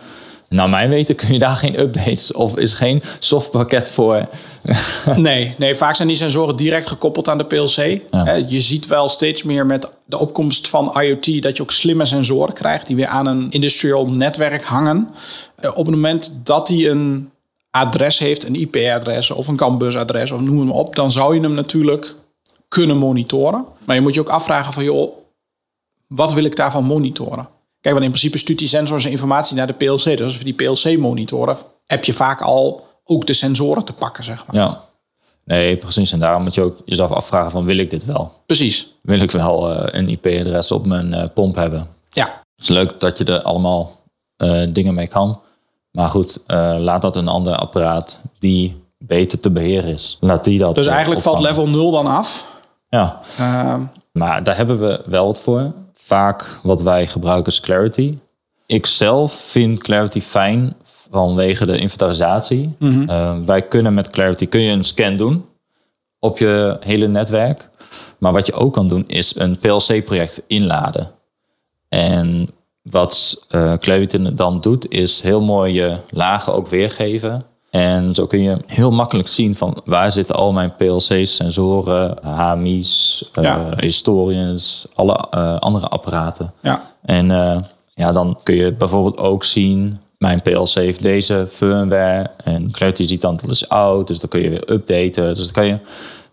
Nou, 0.50 0.70
mijn 0.70 0.90
weten 0.90 1.16
kun 1.16 1.34
je 1.34 1.40
daar 1.40 1.56
geen 1.56 1.80
updates 1.80 2.32
of 2.34 2.58
is 2.58 2.74
geen 2.74 3.02
softpakket 3.20 3.90
voor. 3.90 4.28
Nee, 5.16 5.56
nee, 5.58 5.76
vaak 5.76 5.96
zijn 5.96 6.08
die 6.08 6.18
sensoren 6.18 6.56
direct 6.56 6.88
gekoppeld 6.88 7.28
aan 7.30 7.38
de 7.38 7.46
PLC. 7.46 8.00
Hè, 8.12 8.34
Je 8.48 8.62
ziet 8.62 8.88
wel 8.88 9.10
steeds 9.10 9.44
meer 9.44 9.66
met 9.66 9.92
de 10.06 10.20
opkomst 10.20 10.68
van 10.68 10.94
IoT 11.02 11.42
dat 11.42 11.58
je 11.58 11.62
ook 11.64 11.72
slimme 11.72 12.06
sensoren 12.06 12.54
krijgt 12.54 12.88
die 12.88 12.96
weer 12.96 13.08
aan 13.08 13.26
een 13.26 13.52
industrial 13.52 14.08
netwerk 14.08 14.64
hangen. 14.64 15.10
Eh, 15.56 15.70
Op 15.78 15.86
het 15.86 15.96
moment 15.96 16.40
dat 16.44 16.68
die 16.68 16.90
een 16.90 17.30
adres 17.72 18.20
heeft, 18.20 18.48
een 18.48 18.56
IP-adres 18.56 19.32
of 19.32 19.48
een 19.48 19.56
CAN-busadres 19.58 20.32
of 20.32 20.40
noem 20.42 20.58
het 20.58 20.68
maar 20.68 20.76
op, 20.78 20.96
dan 20.96 21.12
zou 21.12 21.36
je 21.36 21.42
hem 21.42 21.54
natuurlijk 21.54 22.16
kunnen 22.76 22.98
monitoren. 22.98 23.66
Maar 23.86 23.96
je 23.96 24.02
moet 24.02 24.14
je 24.14 24.20
ook 24.20 24.30
afvragen 24.30 24.74
van 24.74 24.84
joh, 24.84 25.18
wat 26.08 26.34
wil 26.34 26.44
ik 26.44 26.56
daarvan 26.56 26.84
monitoren? 26.84 27.48
Kijk, 27.82 27.94
want 27.94 28.06
in 28.06 28.12
principe 28.12 28.38
stuurt 28.38 28.60
die 28.60 28.68
sensor 28.68 29.02
zijn 29.02 29.14
informatie 29.14 29.56
naar 29.56 29.68
de 29.68 29.74
PLC. 29.74 30.04
Dus 30.04 30.22
als 30.22 30.38
we 30.38 30.44
die 30.44 30.54
PLC 30.54 30.98
monitoren, 30.98 31.58
heb 31.86 32.04
je 32.04 32.14
vaak 32.14 32.42
al 32.42 32.88
ook 33.04 33.28
de 33.28 33.34
sensoren 33.34 33.86
te 33.86 33.94
pakken, 33.94 34.24
zeg 34.24 34.46
maar. 34.46 34.56
Ja. 34.56 34.82
Nee, 35.46 35.78
precies. 35.78 36.12
En 36.12 36.20
daarom 36.20 36.44
moet 36.44 36.54
je 36.54 36.62
ook 36.62 36.78
jezelf 36.86 37.12
afvragen 37.12 37.52
van 37.52 37.66
wil 37.66 37.78
ik 37.78 37.90
dit 37.90 38.06
wel? 38.06 38.32
Precies. 38.46 38.88
Wil 39.02 39.20
ik 39.20 39.32
wel 39.32 39.74
eh, 39.74 40.00
een 40.00 40.10
IP-adres 40.10 40.72
op 40.72 40.86
mijn 40.86 41.14
eh, 41.14 41.30
pomp 41.34 41.56
hebben? 41.56 41.88
Ja, 42.10 42.26
Het 42.56 42.64
is 42.64 42.68
leuk 42.68 43.00
dat 43.00 43.18
je 43.18 43.24
er 43.24 43.42
allemaal 43.42 44.02
eh, 44.38 44.64
dingen 44.70 44.94
mee 44.94 45.08
kan. 45.08 45.42
Maar 45.92 46.10
goed, 46.10 46.44
laat 46.78 47.02
dat 47.02 47.16
een 47.16 47.28
ander 47.28 47.56
apparaat 47.56 48.22
die 48.40 48.84
beter 48.98 49.40
te 49.40 49.50
beheren 49.50 49.94
is. 49.94 50.18
Laat 50.20 50.44
die 50.44 50.60
dat 50.60 50.76
dus 50.76 50.88
eigenlijk 50.88 51.22
valt 51.22 51.40
level 51.40 51.68
0 51.70 51.92
dan 51.92 52.08
af. 52.08 52.55
Ja, 52.90 53.20
Ehm, 53.38 53.82
Maar 54.12 54.44
daar 54.44 54.56
hebben 54.58 54.80
we 54.80 55.02
wel 55.06 55.26
wat 55.26 55.40
voor. 55.40 55.74
Vaak 55.94 56.60
wat 56.64 56.82
wij 56.82 57.08
gebruiken 57.08 57.52
is 57.52 57.60
Clarity. 57.60 58.18
Ik 58.66 58.86
zelf 58.86 59.34
vind 59.34 59.84
Clarity 59.84 60.22
fijn 60.22 60.76
vanwege 61.12 61.66
de 61.66 61.78
inventarisatie. 61.78 62.76
Eh, 63.10 63.38
wij 63.46 63.62
kunnen 63.62 63.94
met 63.94 64.10
Clarity 64.10 64.48
kun 64.48 64.62
je 64.62 64.72
een 64.72 64.84
scan 64.84 65.18
doen 65.18 65.46
op 66.20 66.38
je 66.38 66.78
hele 66.80 67.08
netwerk. 67.08 67.70
Maar 68.18 68.34
wat 68.34 68.46
je 68.46 68.54
ook 68.54 68.74
kan 68.74 68.88
doen 68.88 69.04
is 69.08 69.36
een 69.36 69.58
PLC-project 69.58 70.44
inladen. 70.48 71.12
En 71.90 72.50
wat 72.82 73.46
eh, 73.50 73.74
Clarity 73.74 74.34
dan 74.34 74.62
doet 74.62 74.90
is 74.92 75.22
heel 75.22 75.42
mooi 75.42 75.74
je 75.74 75.98
lagen 76.10 76.54
ook 76.54 76.68
weergeven. 76.68 77.46
En 77.76 78.14
zo 78.14 78.26
kun 78.26 78.42
je 78.42 78.58
heel 78.66 78.92
makkelijk 78.92 79.28
zien 79.28 79.56
van 79.56 79.82
waar 79.86 80.12
zitten 80.12 80.36
al 80.36 80.52
mijn 80.54 80.76
PLC's, 80.76 81.36
sensoren, 81.36 82.18
HMI's, 82.24 83.30
eh 83.34 83.44
Ja. 83.44 83.70
historians, 83.78 84.86
alle 84.96 85.28
eh, 85.32 85.58
andere 85.60 85.88
apparaten. 85.88 86.54
ja. 86.62 86.94
En 87.06 87.32
eh, 87.32 87.58
ja, 87.94 88.12
dan 88.12 88.40
kun 88.44 88.56
je 88.56 88.74
bijvoorbeeld 88.74 89.18
ook 89.18 89.44
zien, 89.44 89.98
mijn 90.18 90.42
PLC 90.42 90.70
heeft 90.74 91.02
deze 91.02 91.48
firmware 91.52 92.30
en 92.44 92.72
Clarity 92.72 93.04
ziet 93.04 93.22
dan 93.22 93.36
dat 93.42 93.50
is 93.50 93.70
oud, 93.70 94.08
dus 94.08 94.20
dan 94.20 94.30
kun 94.30 94.42
je 94.42 94.50
weer 94.50 94.72
updaten. 94.72 95.36
Dus 95.36 95.44
dan 95.44 95.52
kan 95.54 95.66
je 95.66 95.78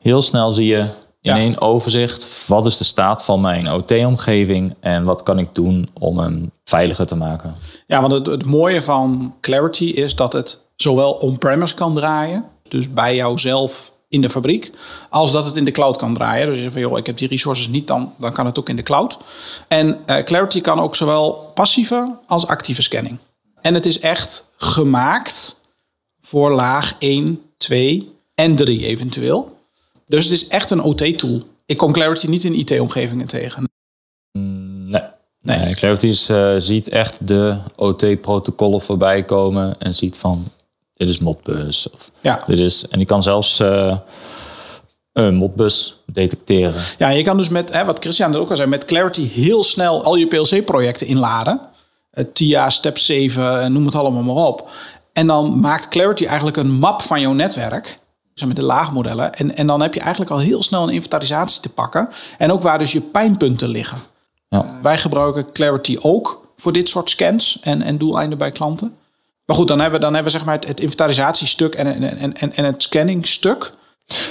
heel 0.00 0.22
snel 0.22 0.50
zie 0.50 0.66
je 0.66 0.78
in 0.78 0.86
Ja. 1.20 1.36
één 1.36 1.60
overzicht, 1.60 2.44
wat 2.48 2.66
is 2.66 2.76
de 2.76 2.84
staat 2.84 3.24
van 3.24 3.40
mijn 3.40 3.72
OT-omgeving 3.72 4.74
en 4.80 5.04
wat 5.04 5.22
kan 5.22 5.38
ik 5.38 5.48
doen 5.54 5.88
om 6.00 6.18
hem 6.18 6.50
veiliger 6.64 7.06
te 7.06 7.16
maken. 7.16 7.54
ja, 7.86 8.00
want 8.00 8.12
het, 8.12 8.26
het 8.26 8.46
mooie 8.46 8.82
van 8.82 9.34
Clarity 9.40 9.84
is 9.84 10.14
dat 10.16 10.32
het 10.32 10.60
zowel 10.76 11.12
on-premise 11.12 11.74
kan 11.74 11.94
draaien, 11.94 12.44
dus 12.68 12.92
bij 12.92 13.16
jouzelf 13.16 13.92
in 14.08 14.20
de 14.20 14.30
fabriek, 14.30 14.70
als 15.08 15.32
dat 15.32 15.44
het 15.44 15.56
in 15.56 15.64
de 15.64 15.70
cloud 15.70 15.96
kan 15.96 16.14
draaien. 16.14 16.46
Dus 16.46 16.54
je 16.54 16.60
zegt 16.60 16.72
van, 16.72 16.82
joh, 16.82 16.98
ik 16.98 17.06
heb 17.06 17.16
die 17.16 17.28
resources 17.28 17.68
niet, 17.68 17.86
dan, 17.86 18.12
dan 18.18 18.32
kan 18.32 18.46
het 18.46 18.58
ook 18.58 18.68
in 18.68 18.76
de 18.76 18.82
cloud. 18.82 19.18
En 19.68 20.06
eh, 20.06 20.24
Clarity 20.24 20.60
kan 20.60 20.80
ook 20.80 20.96
zowel 20.96 21.50
passieve 21.54 22.18
als 22.26 22.46
actieve 22.46 22.82
scanning. 22.82 23.18
En 23.60 23.74
het 23.74 23.86
is 23.86 23.98
echt 23.98 24.48
gemaakt 24.56 25.60
voor 26.20 26.52
laag 26.52 26.96
1, 26.98 27.40
2 27.56 28.14
en 28.34 28.56
3 28.56 28.86
eventueel. 28.86 29.56
Dus 30.06 30.24
het 30.24 30.32
is 30.32 30.48
echt 30.48 30.70
een 30.70 30.82
OT-tool. 30.82 31.42
Ik 31.66 31.76
kom 31.76 31.92
Clarity 31.92 32.26
niet 32.26 32.44
in 32.44 32.54
IT-omgevingen 32.54 33.26
tegen. 33.26 33.70
Nee. 34.32 35.02
Nee. 35.42 35.58
Nee, 35.58 35.74
Clarity 35.74 36.06
is, 36.06 36.28
eh, 36.28 36.54
ziet 36.58 36.88
echt 36.88 37.26
de 37.26 37.58
OT-protocollen 37.76 38.80
voorbij 38.80 39.24
komen 39.24 39.80
en 39.80 39.94
ziet 39.94 40.16
van 40.16 40.44
dit 41.06 41.14
is 41.14 41.20
Modbus. 41.20 41.90
Of 41.90 42.10
Ja. 42.20 42.44
dit 42.46 42.58
is, 42.58 42.88
en 42.88 42.98
die 42.98 43.06
kan 43.06 43.22
zelfs 43.22 43.60
eh, 43.60 43.96
een 45.12 45.34
Modbus 45.34 45.96
detecteren. 46.06 46.80
Ja, 46.98 47.08
je 47.08 47.22
kan 47.22 47.36
dus 47.36 47.48
met, 47.48 47.72
hè, 47.72 47.84
wat 47.84 47.98
Christian 47.98 48.30
net 48.30 48.40
ook 48.40 48.50
al 48.50 48.56
zei, 48.56 48.68
met 48.68 48.84
Clarity 48.84 49.28
heel 49.28 49.64
snel 49.64 50.04
al 50.04 50.14
je 50.16 50.26
PLC-projecten 50.26 51.06
inladen. 51.06 51.60
Eh, 52.10 52.24
TIA, 52.32 52.70
Step 52.70 52.98
7, 52.98 53.62
eh, 53.62 53.68
noem 53.68 53.84
het 53.84 53.94
allemaal 53.94 54.22
maar 54.22 54.44
op. 54.46 54.70
En 55.12 55.26
dan 55.26 55.60
maakt 55.60 55.88
Clarity 55.88 56.26
eigenlijk 56.26 56.56
een 56.56 56.70
map 56.72 57.02
van 57.02 57.20
jouw 57.20 57.32
netwerk. 57.32 58.00
Met 58.46 58.56
de 58.56 58.62
laagmodellen. 58.62 59.32
En, 59.32 59.56
en 59.56 59.66
dan 59.66 59.80
heb 59.82 59.94
je 59.94 60.00
eigenlijk 60.00 60.30
al 60.30 60.38
heel 60.38 60.62
snel 60.62 60.82
een 60.82 60.94
inventarisatie 60.94 61.60
te 61.62 61.68
pakken. 61.68 62.08
En 62.38 62.52
ook 62.52 62.62
waar 62.62 62.78
dus 62.78 62.92
je 62.92 63.00
pijnpunten 63.00 63.68
liggen. 63.68 63.98
Ja. 64.48 64.78
Wij 64.82 64.98
gebruiken 64.98 65.52
Clarity 65.52 65.96
ook 66.00 66.52
voor 66.56 66.72
dit 66.72 66.88
soort 66.88 67.10
scans 67.10 67.58
en, 67.60 67.82
en 67.82 67.98
doeleinden 67.98 68.38
bij 68.38 68.50
klanten. 68.50 68.96
Maar 69.44 69.56
goed, 69.56 69.68
dan 69.68 69.80
hebben 69.80 69.98
we, 69.98 70.04
dan 70.04 70.14
hebben 70.14 70.32
we 70.32 70.38
zeg 70.38 70.46
maar 70.46 70.54
het, 70.54 70.68
het 70.68 70.80
inventarisatiestuk 70.80 71.74
en, 71.74 71.86
en, 71.86 72.02
en, 72.18 72.32
en, 72.32 72.54
en 72.54 72.64
het 72.64 72.82
scanningstuk. 72.82 73.72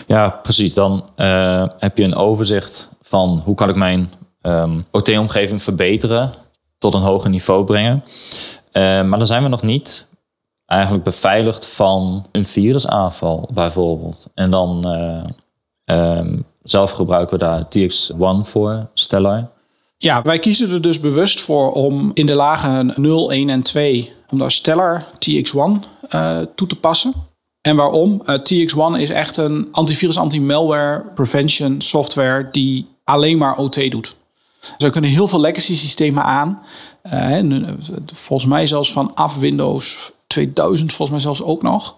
Ja, 0.08 0.30
precies. 0.30 0.74
Dan 0.74 1.10
eh, 1.15 1.65
heb 1.78 1.97
je 1.97 2.04
een 2.04 2.15
overzicht 2.15 2.89
van 3.02 3.41
hoe 3.45 3.56
kan 3.56 3.69
ik 3.69 3.76
mijn 3.76 4.12
ehm, 4.41 4.82
OT-omgeving 4.91 5.63
verbeteren, 5.63 6.32
tot 6.78 6.93
een 6.93 7.02
hoger 7.02 7.30
niveau 7.30 7.63
brengen. 7.63 8.04
Eh, 8.71 8.82
maar 8.82 9.17
dan 9.17 9.28
zijn 9.28 9.43
we 9.43 9.50
nog 9.50 9.62
niet 9.62 10.10
eigenlijk 10.65 11.04
beveiligd 11.04 11.65
van 11.65 12.26
een 12.32 12.45
virusaanval 12.45 13.50
bijvoorbeeld. 13.54 14.30
En 14.34 14.52
dan 14.52 14.86
eh, 14.86 15.24
ehm, 15.86 16.39
zelf 16.63 16.91
gebruiken 16.91 17.39
we 17.39 17.45
daar 17.45 17.65
TX1 17.65 18.47
voor, 18.50 18.89
Stellar. 18.93 19.50
Ja, 19.97 20.21
wij 20.21 20.39
kiezen 20.39 20.71
er 20.71 20.82
dus 20.82 21.00
bewust 21.00 21.41
voor 21.41 21.71
om 21.71 22.12
in 22.13 22.26
de 22.26 22.34
lagen 22.34 22.93
0, 22.95 23.32
1 23.32 23.50
en 23.50 23.62
2... 23.62 24.13
om 24.32 24.38
daar 24.38 24.52
Stellar 24.52 25.06
TX1 25.13 25.86
eh, 26.10 26.39
toe 26.56 26.67
te 26.67 26.76
passen. 26.76 27.13
En 27.62 27.76
waarom? 27.76 28.22
Eh, 28.26 28.36
TX1 28.36 29.00
is 29.00 29.10
echt 29.10 29.38
een 29.38 29.67
antivirus, 29.72 30.17
anti-malware 30.17 31.04
prevention 31.15 31.82
software... 31.82 32.50
die 32.52 32.88
alleen 33.04 33.38
maar 33.38 33.58
OT 33.58 33.91
doet. 33.91 34.15
Dus 34.60 34.74
er 34.78 34.89
kunnen 34.89 35.10
heel 35.10 35.28
veel 35.28 35.39
legacy 35.39 35.76
systemen 35.76 36.24
aan. 36.24 36.62
Eh, 37.02 37.39
volgens 38.06 38.50
mij 38.50 38.67
zelfs 38.67 38.91
vanaf 38.91 39.36
Windows 39.36 40.12
2000 40.28 40.94
volgens 40.94 41.10
mij 41.10 41.20
zelfs 41.20 41.44
ook 41.44 41.62
nog. 41.62 41.96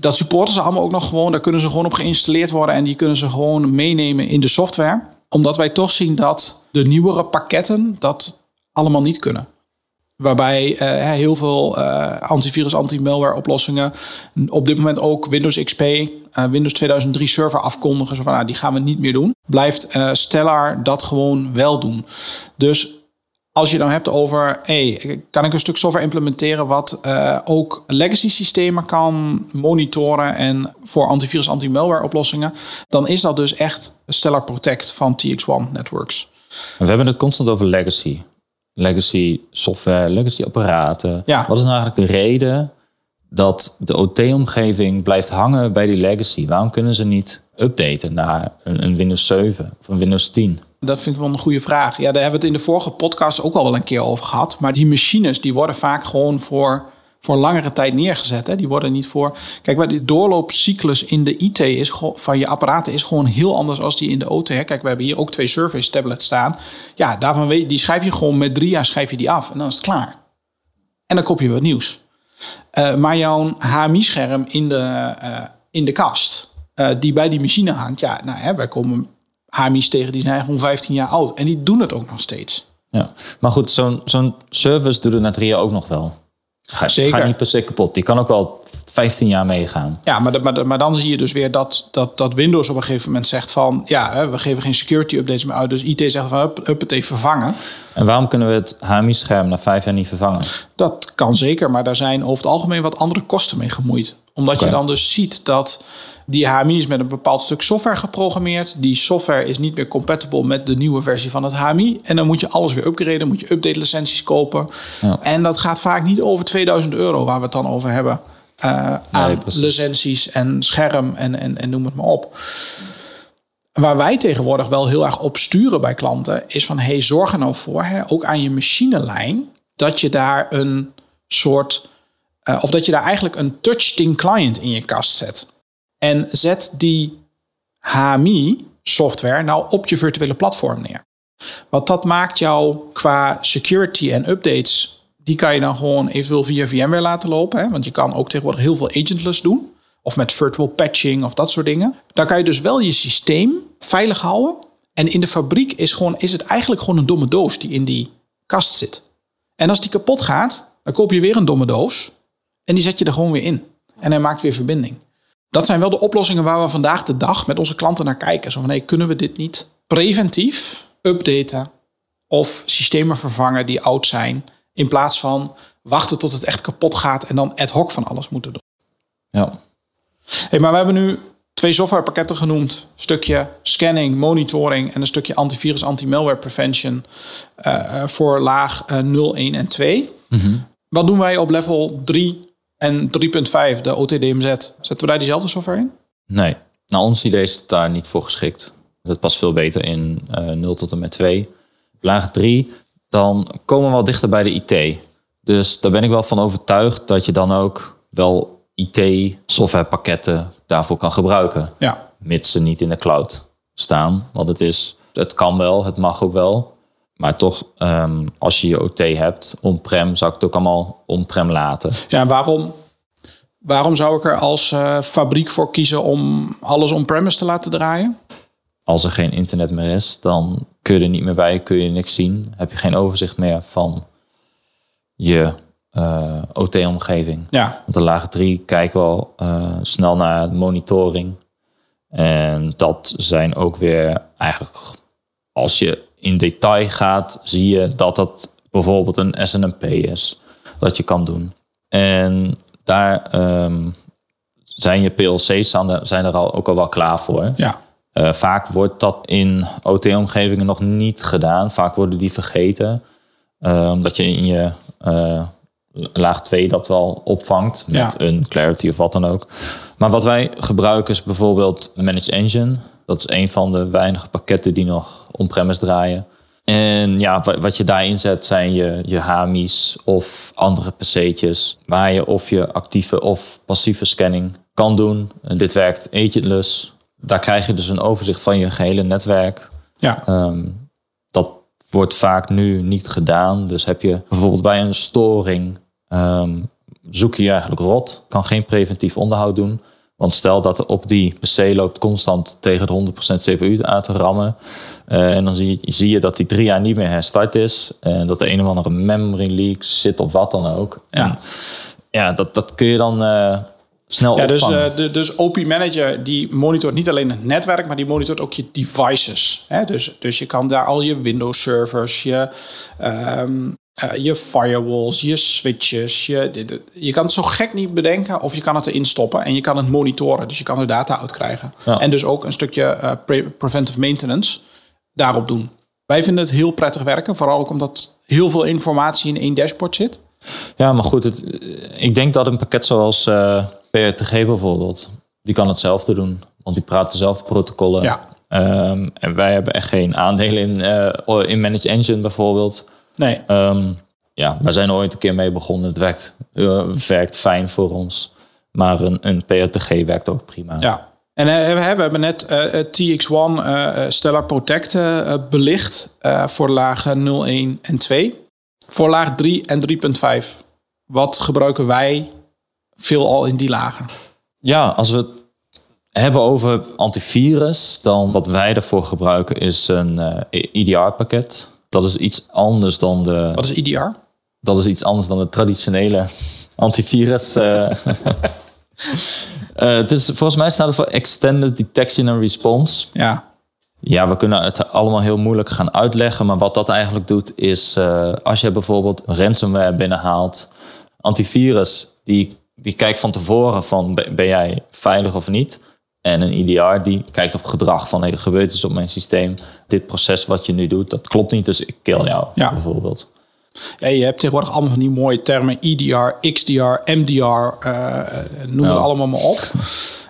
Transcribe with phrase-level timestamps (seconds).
[0.00, 1.32] Dat supporten ze allemaal ook nog gewoon.
[1.32, 4.48] Daar kunnen ze gewoon op geïnstalleerd worden en die kunnen ze gewoon meenemen in de
[4.48, 5.02] software.
[5.28, 9.48] Omdat wij toch zien dat de nieuwere pakketten dat allemaal niet kunnen.
[10.16, 13.92] Waarbij eh, heel veel eh, antivirus, anti-malware oplossingen
[14.48, 16.08] op dit moment ook Windows XP, eh,
[16.50, 18.16] Windows 2003 server afkondigen.
[18.16, 19.34] Zo van, nou, die gaan we niet meer doen.
[19.46, 22.04] Blijft Stellar dat gewoon wel doen.
[22.56, 22.94] Dus
[23.52, 27.00] als je dan hebt over, hey, kan ik een stuk software implementeren wat
[27.44, 32.54] ook legacy systemen kan monitoren en voor antivirus, anti-malware oplossingen,
[32.88, 36.28] dan is dat dus echt Stellar Protect van TX1 Networks.
[36.78, 38.20] We hebben het constant over legacy.
[38.74, 41.22] Legacy software, legacy apparaten.
[41.26, 41.44] Ja.
[41.48, 42.72] Wat is nou eigenlijk de reden
[43.30, 46.46] dat de OT-omgeving blijft hangen bij die legacy?
[46.46, 50.60] Waarom kunnen ze niet updaten naar een, een Windows 7 of een Windows 10?
[50.80, 51.96] Dat vind ik wel een goede vraag.
[51.96, 54.24] Ja, daar hebben we het in de vorige podcast ook al wel een keer over
[54.24, 54.56] gehad.
[54.60, 56.84] Maar die machines die worden vaak gewoon voor,
[57.24, 58.46] voor langere tijd neergezet.
[58.46, 58.56] Hè?
[58.56, 59.36] Die worden niet voor.
[59.62, 63.80] Kijk, maar die doorloopcyclus in de IT is van je apparaten is gewoon heel anders
[63.80, 64.48] als die in de OT.
[64.48, 64.64] Hè?
[64.64, 66.56] Kijk, we hebben hier ook twee Surface tablets staan.
[66.94, 69.58] Ja, daarvan weet die schrijf je gewoon met drie jaar schrijf je die af en
[69.58, 70.16] dan is het klaar.
[71.06, 72.00] En dan koop je wat nieuws.
[72.70, 77.72] Eh, maar jouw HMI-scherm in de, eh, in de kast, eh, die bij die machine
[77.72, 79.08] hangt, ja, nou, hè, wij komen
[79.48, 82.72] HMI's tegen die zijn gewoon 15 jaar oud en die doen het ook nog steeds.
[82.90, 83.12] Ja.
[83.40, 86.22] Maar goed, zo'n zo'n service doet het na drie jaar ook nog wel.
[86.66, 87.18] Ga, Zeker.
[87.18, 87.94] Ga niet per se kapot.
[87.94, 88.63] Die kan ook wel
[88.94, 90.00] 15 jaar meegaan.
[90.04, 92.82] Ja, maar, maar, maar dan zie je dus weer dat, dat, dat Windows op een
[92.82, 96.12] gegeven moment zegt van, ja, hè, we geven geen security updates meer uit, dus IT
[96.12, 97.54] zegt van, hup, hup, het even vervangen.
[97.92, 100.42] En waarom kunnen we het HMI-scherm na vijf jaar niet vervangen?
[100.76, 104.16] Dat kan zeker, maar daar zijn over het algemeen wat andere kosten mee gemoeid.
[104.32, 105.84] Omdat je dan dus ziet dat
[106.26, 108.82] die HMI is met een bepaald stuk software geprogrammeerd.
[108.82, 111.98] Die software is niet meer compatible met de nieuwe versie van het HMI.
[112.04, 114.68] En dan moet je alles weer upgraden, moet je update licenties kopen.
[115.00, 115.18] Ja.
[115.20, 118.20] En dat gaat vaak niet over 2000 euro waar we het dan over hebben.
[118.64, 119.60] Eh, aan precies.
[119.60, 122.38] licenties en scherm en, en, en noem het maar op.
[123.72, 127.38] Waar wij tegenwoordig wel heel erg op sturen bij klanten, is van hey, zorg er
[127.38, 130.92] nou voor, hè, ook aan je machinelijn, dat je daar een
[131.26, 131.88] soort,
[132.42, 135.46] eh, of dat je daar eigenlijk een touchscreen client in je kast zet.
[135.98, 137.18] En zet die
[137.78, 141.04] HMI software nou op je virtuele platform neer.
[141.68, 146.68] Want dat maakt jou qua security en updates, die kan je dan gewoon eventueel via
[146.68, 147.60] VMware laten lopen.
[147.60, 147.68] Hè?
[147.70, 149.72] Want je kan ook tegenwoordig heel veel agentless doen.
[150.02, 151.94] Of met virtual patching of dat soort dingen.
[152.12, 154.56] Dan kan je dus wel je systeem veilig houden.
[154.92, 157.84] En in de fabriek is, gewoon, is het eigenlijk gewoon een domme doos die in
[157.84, 158.10] die
[158.46, 159.02] kast zit.
[159.56, 162.12] En als die kapot gaat, dan koop je weer een domme doos.
[162.64, 163.64] En die zet je er gewoon weer in.
[164.00, 164.96] En hij maakt weer verbinding.
[165.50, 168.52] Dat zijn wel de oplossingen waar we vandaag de dag met onze klanten naar kijken.
[168.52, 171.70] Zo van, hey, kunnen we dit niet preventief updaten
[172.28, 177.24] of systemen vervangen die oud zijn, in plaats van wachten tot het echt kapot gaat
[177.24, 178.62] en dan ad hoc van alles moeten doen.
[179.30, 179.58] Ja.
[180.24, 181.18] Hey, maar we hebben nu
[181.54, 182.86] twee softwarepakketten genoemd.
[182.94, 187.04] Stukje scanning, monitoring en een stukje antivirus, anti-malware prevention
[187.54, 190.10] eh, eh, voor laag eh, 0, 1 en 2.
[190.88, 192.40] Wat doen wij op level 3
[192.76, 194.44] en 3.5, de OTDMZ?
[194.80, 195.92] Zetten we daar diezelfde software in?
[196.26, 196.56] Nee,
[196.86, 198.72] naar ons idee is het daar niet voor geschikt.
[199.02, 201.48] Dat past veel beter in eh 0 tot en met 2.
[202.00, 202.70] Laag 3,
[203.14, 204.98] dan komen we wel dichter bij de IT.
[205.40, 211.12] Dus daar ben ik wel van overtuigd dat je dan ook wel IT-softwarepakketten daarvoor kan
[211.12, 211.72] gebruiken.
[211.78, 212.10] Ja.
[212.18, 214.28] Mits ze niet in de cloud staan.
[214.32, 216.74] Want het is, het kan wel, het mag ook wel.
[217.16, 221.50] Maar toch, ehm, als je je OT hebt, on-prem, zou ik het ook allemaal on-prem
[221.50, 221.92] laten.
[222.08, 222.74] Ja, en waarom,
[223.58, 228.18] waarom zou ik er als eh, fabriek voor kiezen om alles on-premise te laten draaien?
[228.84, 231.90] als er geen internet meer is, dan kun je er niet meer bij, kun je
[231.90, 232.52] niks zien.
[232.56, 234.06] Heb je geen overzicht meer van
[235.14, 235.52] je
[235.90, 237.46] eh, OT-omgeving.
[237.50, 241.34] Ja, Want de lage drie kijken wel eh, snel naar monitoring.
[242.08, 244.76] En dat zijn ook weer eigenlijk,
[245.52, 250.40] als je in detail gaat, zie je dat dat bijvoorbeeld een SNMP is.
[250.78, 251.52] Dat je kan doen.
[251.88, 253.90] En daar ehm,
[254.64, 257.52] zijn je PLC's zijn er, zijn er al, ook al wel klaar voor.
[257.56, 257.82] ja.
[258.14, 261.70] Eh, vaak wordt dat in OT-omgevingen nog niet gedaan.
[261.70, 263.02] Vaak worden die vergeten.
[263.58, 265.42] Eh, omdat je in je eh,
[266.12, 268.26] laag 2 dat wel opvangt met Ja.
[268.26, 269.46] een Clarity of wat dan ook.
[269.98, 272.76] Maar wat wij gebruiken is bijvoorbeeld Managed Engine.
[273.06, 276.26] Dat is een van de weinige pakketten die nog on-premise draaien.
[276.64, 281.78] En ja, wa- wat je daarin zet zijn je, je HMI's of andere PC'tjes.
[281.86, 285.30] Waar je of je actieve of passieve scanning kan doen.
[285.42, 286.92] En dit werkt agentless.
[287.26, 289.70] Daar krijg je dus een overzicht van je gehele netwerk.
[289.96, 290.22] ja.
[290.26, 290.64] Ehm,
[291.30, 291.50] dat
[291.90, 293.66] wordt vaak nu niet gedaan.
[293.66, 296.58] Dus heb je bijvoorbeeld bij een storing, ehm,
[297.10, 298.24] zoek je je eigenlijk rot.
[298.28, 299.80] Kan geen preventief onderhoud doen.
[300.16, 304.12] Want stel dat er op die PC loopt constant tegen de 100% CPU aan te
[304.12, 304.56] rammen.
[305.06, 307.90] eh, en dan zie je, zie je dat die drie jaar niet meer herstart is.
[308.00, 311.04] En dat er een of andere memory leak zit of wat dan ook.
[311.10, 311.38] En Ja.
[312.10, 313.58] ja, dat, dat kun je dan eh,
[314.06, 317.96] snel Ja, dus, eh, de, dus OP Manager die monitort niet alleen het netwerk, maar
[317.96, 319.64] die monitort ook je devices.
[319.68, 319.84] Hè?
[319.84, 322.48] Dus, dus je kan daar al je Windows servers, je,
[322.98, 323.42] eh,
[324.16, 326.26] je firewalls, je switches.
[326.26, 329.04] Je, de- de- je kan het zo gek niet bedenken of je kan het erin
[329.04, 330.48] stoppen en je kan het monitoren.
[330.48, 331.74] Dus je kan er data uit krijgen.
[331.84, 331.98] Ja.
[332.00, 334.58] En dus ook een stukje eh, pre- preventive maintenance
[335.12, 335.70] daarop doen.
[336.06, 339.94] Wij vinden het heel prettig werken, vooral ook omdat heel veel informatie in één dashboard
[339.96, 340.20] zit.
[340.76, 341.42] Ja, maar goed, het,
[341.96, 343.26] ik denk dat een pakket zoals
[343.94, 345.10] PRTG bijvoorbeeld,
[345.42, 346.42] die kan hetzelfde doen.
[346.62, 348.02] Want die praat dezelfde protocollen.
[348.02, 348.20] Ja.
[348.48, 352.84] Ehm, en wij hebben echt geen aandelen in, eh, in Managed Engine bijvoorbeeld.
[353.16, 353.40] Nee.
[353.46, 353.92] Ehm,
[354.34, 355.88] ja, wij zijn ooit een keer mee begonnen.
[355.88, 358.32] Het werkt, eh, werkt fijn voor ons.
[358.70, 360.76] Maar een, een PRTG werkt ook prima.
[360.80, 361.12] Ja.
[361.34, 364.98] En eh, we hebben net eh, eh, TX1 eh, Stellar Protect
[365.50, 368.42] belicht voor lagen 0, 1 en 2.
[368.86, 370.64] Voor laag 3 en 3.5.
[371.04, 372.30] Wat gebruiken wij
[372.96, 374.06] veel al in die lagen?
[374.58, 375.26] Ja, als we het
[376.10, 380.18] hebben over antivirus, dan wat wij ervoor gebruiken is een
[380.50, 381.68] EDR-pakket.
[381.88, 383.52] Dat is iets anders dan de.
[383.54, 384.06] Wat is EDR?
[384.60, 386.26] Dat is iets anders dan de traditionele
[386.74, 387.54] antivirus.
[387.56, 387.90] eh.
[389.74, 393.06] Eh, het is, volgens mij staat het voor Extended Detection and Response.
[393.12, 393.52] Ja.
[394.00, 396.46] Ja, we kunnen het allemaal heel moeilijk gaan uitleggen.
[396.46, 400.72] Maar wat dat eigenlijk doet is, eh, als je bijvoorbeeld ransomware binnenhaalt,
[401.20, 405.80] antivirus, die, die kijkt van tevoren van ben jij veilig of niet.
[406.20, 409.54] En een IDR die kijkt op gedrag van hey, er gebeurt iets op mijn systeem.
[409.86, 412.72] Dit proces wat je nu doet, dat klopt niet, dus ik kill jou Ja.
[412.72, 413.32] bijvoorbeeld.
[413.98, 415.76] Ja, je hebt tegenwoordig allemaal van die mooie termen.
[415.80, 417.42] EDR, XDR, MDR,
[417.88, 418.20] eh,
[418.66, 419.00] noem het Ja.
[419.00, 419.60] allemaal maar op.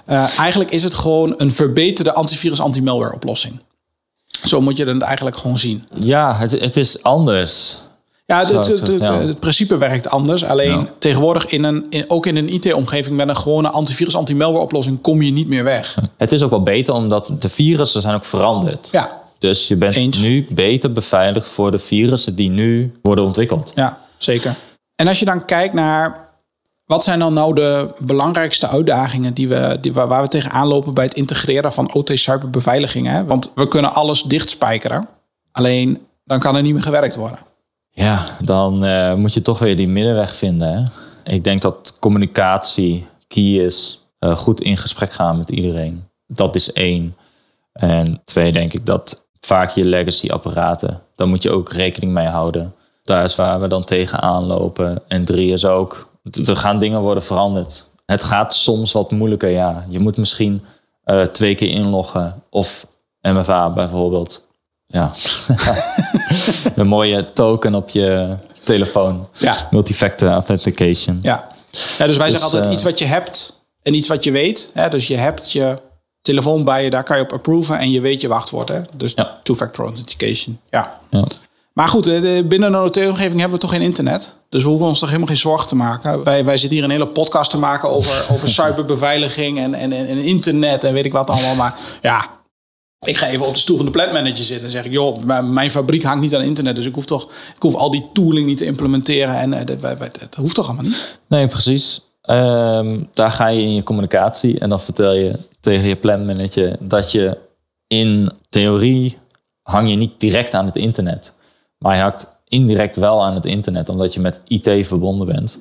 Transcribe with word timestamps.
Eh, 0.04 0.38
eigenlijk 0.38 0.70
is 0.70 0.82
het 0.82 0.94
gewoon 0.94 1.34
een 1.36 1.52
verbeterde 1.52 2.12
antivirus 2.14 2.60
anti-malware 2.60 3.14
oplossing. 3.14 3.60
Zo 4.44 4.60
moet 4.60 4.76
je 4.76 4.84
het 4.84 5.02
eigenlijk 5.02 5.36
gewoon 5.36 5.58
zien. 5.58 5.88
Ja, 6.00 6.34
het, 6.36 6.60
het 6.60 6.76
is 6.76 7.02
anders. 7.02 7.76
Ja, 8.26 8.44
het, 8.46 8.66
het, 9.00 9.40
principe 9.40 9.76
werkt 9.78 10.10
anders. 10.10 10.44
Alleen 10.44 10.78
Ja. 10.78 10.86
tegenwoordig, 10.98 11.46
in 11.46 11.64
een, 11.64 11.86
in, 11.90 12.10
ook 12.10 12.26
in 12.26 12.36
een 12.36 12.48
IT-omgeving, 12.54 13.16
met 13.16 13.28
een 13.28 13.36
gewone 13.36 13.70
antivirus 13.70 14.16
anti-malware 14.16 14.64
oplossing, 14.64 15.00
kom 15.00 15.22
je 15.22 15.32
niet 15.32 15.48
meer 15.48 15.64
weg. 15.64 15.98
Het 16.16 16.32
is 16.32 16.42
ook 16.42 16.50
wel 16.50 16.62
beter 16.62 16.94
omdat 16.94 17.32
de 17.38 17.48
virussen 17.48 18.00
zijn 18.00 18.14
ook 18.14 18.24
veranderd. 18.24 18.88
Ja, 18.92 19.20
Dus 19.38 19.68
je 19.68 19.76
bent 19.76 19.94
Eens. 19.94 20.18
nu 20.18 20.46
beter 20.50 20.92
beveiligd 20.92 21.46
voor 21.48 21.70
de 21.70 21.78
virussen 21.78 22.34
die 22.34 22.50
nu 22.50 22.92
worden 23.02 23.24
ontwikkeld. 23.24 23.72
ja, 23.74 23.98
zeker. 24.16 24.54
En 24.96 25.08
als 25.08 25.18
je 25.18 25.24
dan 25.24 25.44
kijkt 25.44 25.74
naar 25.74 26.28
wat 26.84 27.04
zijn 27.04 27.18
dan 27.18 27.34
nou 27.34 27.54
de 27.54 27.94
belangrijkste 28.04 28.68
uitdagingen 28.68 29.34
die 29.34 29.48
we, 29.48 29.78
die, 29.80 29.92
waar 29.92 30.22
we 30.22 30.28
tegenaan 30.28 30.66
lopen 30.66 30.94
bij 30.94 31.04
het 31.04 31.14
integreren 31.14 31.72
van 31.72 31.92
OT-cyberbeveiliging? 31.94 33.26
Want 33.26 33.52
we 33.54 33.68
kunnen 33.68 33.92
alles 33.92 34.22
dichtspijkeren, 34.22 35.08
alleen 35.52 36.00
dan 36.24 36.38
kan 36.38 36.56
er 36.56 36.62
niet 36.62 36.72
meer 36.74 36.82
gewerkt 36.82 37.16
worden. 37.16 37.38
Ja, 37.94 38.36
dan 38.44 38.84
eh, 38.84 39.14
moet 39.14 39.34
je 39.34 39.42
toch 39.42 39.58
weer 39.58 39.76
die 39.76 39.88
middenweg 39.88 40.34
vinden. 40.34 40.68
Hè? 40.68 40.82
Ik 41.32 41.44
denk 41.44 41.62
dat 41.62 41.96
communicatie 42.00 43.06
key 43.28 43.64
is. 43.64 44.06
Eh, 44.18 44.36
goed 44.36 44.60
in 44.60 44.76
gesprek 44.76 45.12
gaan 45.12 45.38
met 45.38 45.50
iedereen. 45.50 46.08
Dat 46.26 46.54
is 46.54 46.72
één. 46.72 47.16
En 47.72 48.20
twee, 48.24 48.52
denk 48.52 48.72
ik 48.72 48.86
dat 48.86 49.26
vaak 49.40 49.70
je 49.70 49.84
legacy 49.84 50.30
apparaten, 50.30 51.02
daar 51.14 51.28
moet 51.28 51.42
je 51.42 51.50
ook 51.50 51.72
rekening 51.72 52.12
mee 52.12 52.26
houden. 52.26 52.74
Daar 53.02 53.24
is 53.24 53.34
waar 53.34 53.60
we 53.60 53.66
dan 53.66 53.84
tegenaan 53.84 54.44
lopen. 54.44 55.02
En 55.08 55.24
drie 55.24 55.52
is 55.52 55.64
ook, 55.64 56.08
er 56.46 56.56
gaan 56.56 56.78
dingen 56.78 57.00
worden 57.00 57.22
veranderd. 57.22 57.88
Het 58.06 58.22
gaat 58.22 58.54
soms 58.54 58.92
wat 58.92 59.10
moeilijker, 59.10 59.48
ja. 59.48 59.86
Je 59.88 59.98
moet 59.98 60.16
misschien 60.16 60.62
eh, 61.04 61.22
twee 61.22 61.54
keer 61.54 61.70
inloggen. 61.70 62.42
Of 62.50 62.86
MFA 63.20 63.70
bijvoorbeeld. 63.70 64.48
Ja. 64.86 65.12
een 66.74 66.86
mooie 66.86 67.32
token 67.32 67.74
op 67.74 67.88
je 67.88 68.36
telefoon. 68.62 69.28
Ja. 69.32 69.68
Multifactor 69.70 70.28
authentication. 70.28 71.18
Ja, 71.22 71.48
ja 71.98 72.06
dus 72.06 72.16
wij 72.16 72.28
zeggen 72.30 72.46
altijd 72.46 72.66
eh, 72.66 72.72
iets 72.72 72.82
wat 72.82 72.98
je 72.98 73.04
hebt 73.04 73.64
en 73.82 73.94
iets 73.94 74.08
wat 74.08 74.24
je 74.24 74.30
weet. 74.30 74.70
Hè? 74.74 74.88
Dus 74.88 75.06
je 75.06 75.16
hebt 75.16 75.52
je 75.52 75.78
telefoon 76.22 76.64
bij 76.64 76.84
je, 76.84 76.90
daar 76.90 77.02
kan 77.04 77.16
je 77.16 77.22
op 77.22 77.32
approven 77.32 77.78
en 77.78 77.90
je 77.90 78.00
weet 78.00 78.20
je 78.20 78.28
wachtwoord. 78.28 78.68
Hè? 78.68 78.80
Dus 78.96 79.12
Ja. 79.14 79.38
two-factor 79.42 79.84
authentication. 79.84 80.60
Ja. 80.70 81.00
Ja. 81.10 81.24
Maar 81.72 81.88
goed, 81.88 82.06
eh, 82.06 82.20
de- 82.22 82.44
binnen 82.48 82.74
een 82.74 82.80
OT-omgeving 82.80 83.40
hebben 83.40 83.50
we 83.50 83.58
toch 83.58 83.70
geen 83.70 83.82
internet. 83.82 84.32
Dus 84.48 84.62
we 84.62 84.68
hoeven 84.68 84.86
ons 84.86 84.98
toch 84.98 85.08
helemaal 85.08 85.28
geen 85.28 85.36
zorgen 85.36 85.68
te 85.68 85.76
maken. 85.76 86.22
Wij, 86.24 86.44
wij 86.44 86.56
zitten 86.56 86.76
hier 86.78 86.84
een 86.86 86.92
hele 86.92 87.06
podcast 87.08 87.50
te 87.50 87.58
maken 87.58 87.88
over, 87.90 88.26
over 88.32 88.48
cyberbeveiliging 88.58 89.58
en, 89.58 89.74
en, 89.74 89.92
en 89.92 90.08
internet 90.18 90.84
en 90.84 90.92
weet 90.92 91.04
ik 91.04 91.12
wat 91.12 91.30
allemaal. 91.30 91.54
Maar 91.54 91.74
ja, 92.02 92.24
ik 93.04 93.16
ga 93.16 93.26
even 93.28 93.46
op 93.46 93.54
de 93.54 93.60
stoel 93.60 93.76
van 93.76 93.86
de 93.86 93.92
plantmanager 93.92 94.44
zitten 94.44 94.64
en 94.64 94.70
zeg 94.70 94.84
ik... 94.84 94.92
joh, 94.92 95.42
mijn 95.42 95.70
fabriek 95.70 96.02
hangt 96.02 96.22
niet 96.22 96.34
aan 96.34 96.42
internet, 96.42 96.76
dus 96.76 96.86
ik 96.86 96.94
hoef, 96.94 97.04
toch, 97.06 97.22
ik 97.56 97.62
hoef 97.62 97.74
al 97.74 97.90
die 97.90 98.06
tooling 98.12 98.46
niet 98.46 98.58
te 98.58 98.64
implementeren. 98.64 99.38
En 99.38 99.52
eh, 99.52 99.66
dat, 99.66 99.80
wij- 99.80 99.98
wij- 99.98 100.10
dat 100.20 100.34
hoeft 100.34 100.54
toch 100.54 100.66
allemaal 100.66 100.84
niet? 100.84 101.18
Nee, 101.26 101.46
precies. 101.48 102.00
Ehm, 102.22 103.00
daar 103.12 103.30
ga 103.30 103.46
je 103.46 103.62
in 103.62 103.74
je 103.74 103.82
communicatie 103.82 104.58
en 104.58 104.68
dan 104.68 104.80
vertel 104.80 105.12
je 105.12 105.32
tegen 105.60 105.88
je 105.88 105.96
planmanager 105.96 106.76
dat 106.80 107.12
je 107.12 107.38
in 107.86 108.30
theorie 108.48 109.16
hang 109.62 109.90
je 109.90 109.96
niet 109.96 110.20
direct 110.20 110.54
aan 110.54 110.66
het 110.66 110.76
internet. 110.76 111.34
Maar 111.78 111.96
je 111.96 112.02
hangt 112.02 112.26
indirect 112.48 112.96
wel 112.96 113.24
aan 113.24 113.34
het 113.34 113.46
internet, 113.46 113.88
omdat 113.88 114.14
je 114.14 114.20
met 114.20 114.40
IT 114.46 114.86
verbonden 114.86 115.26
bent. 115.26 115.58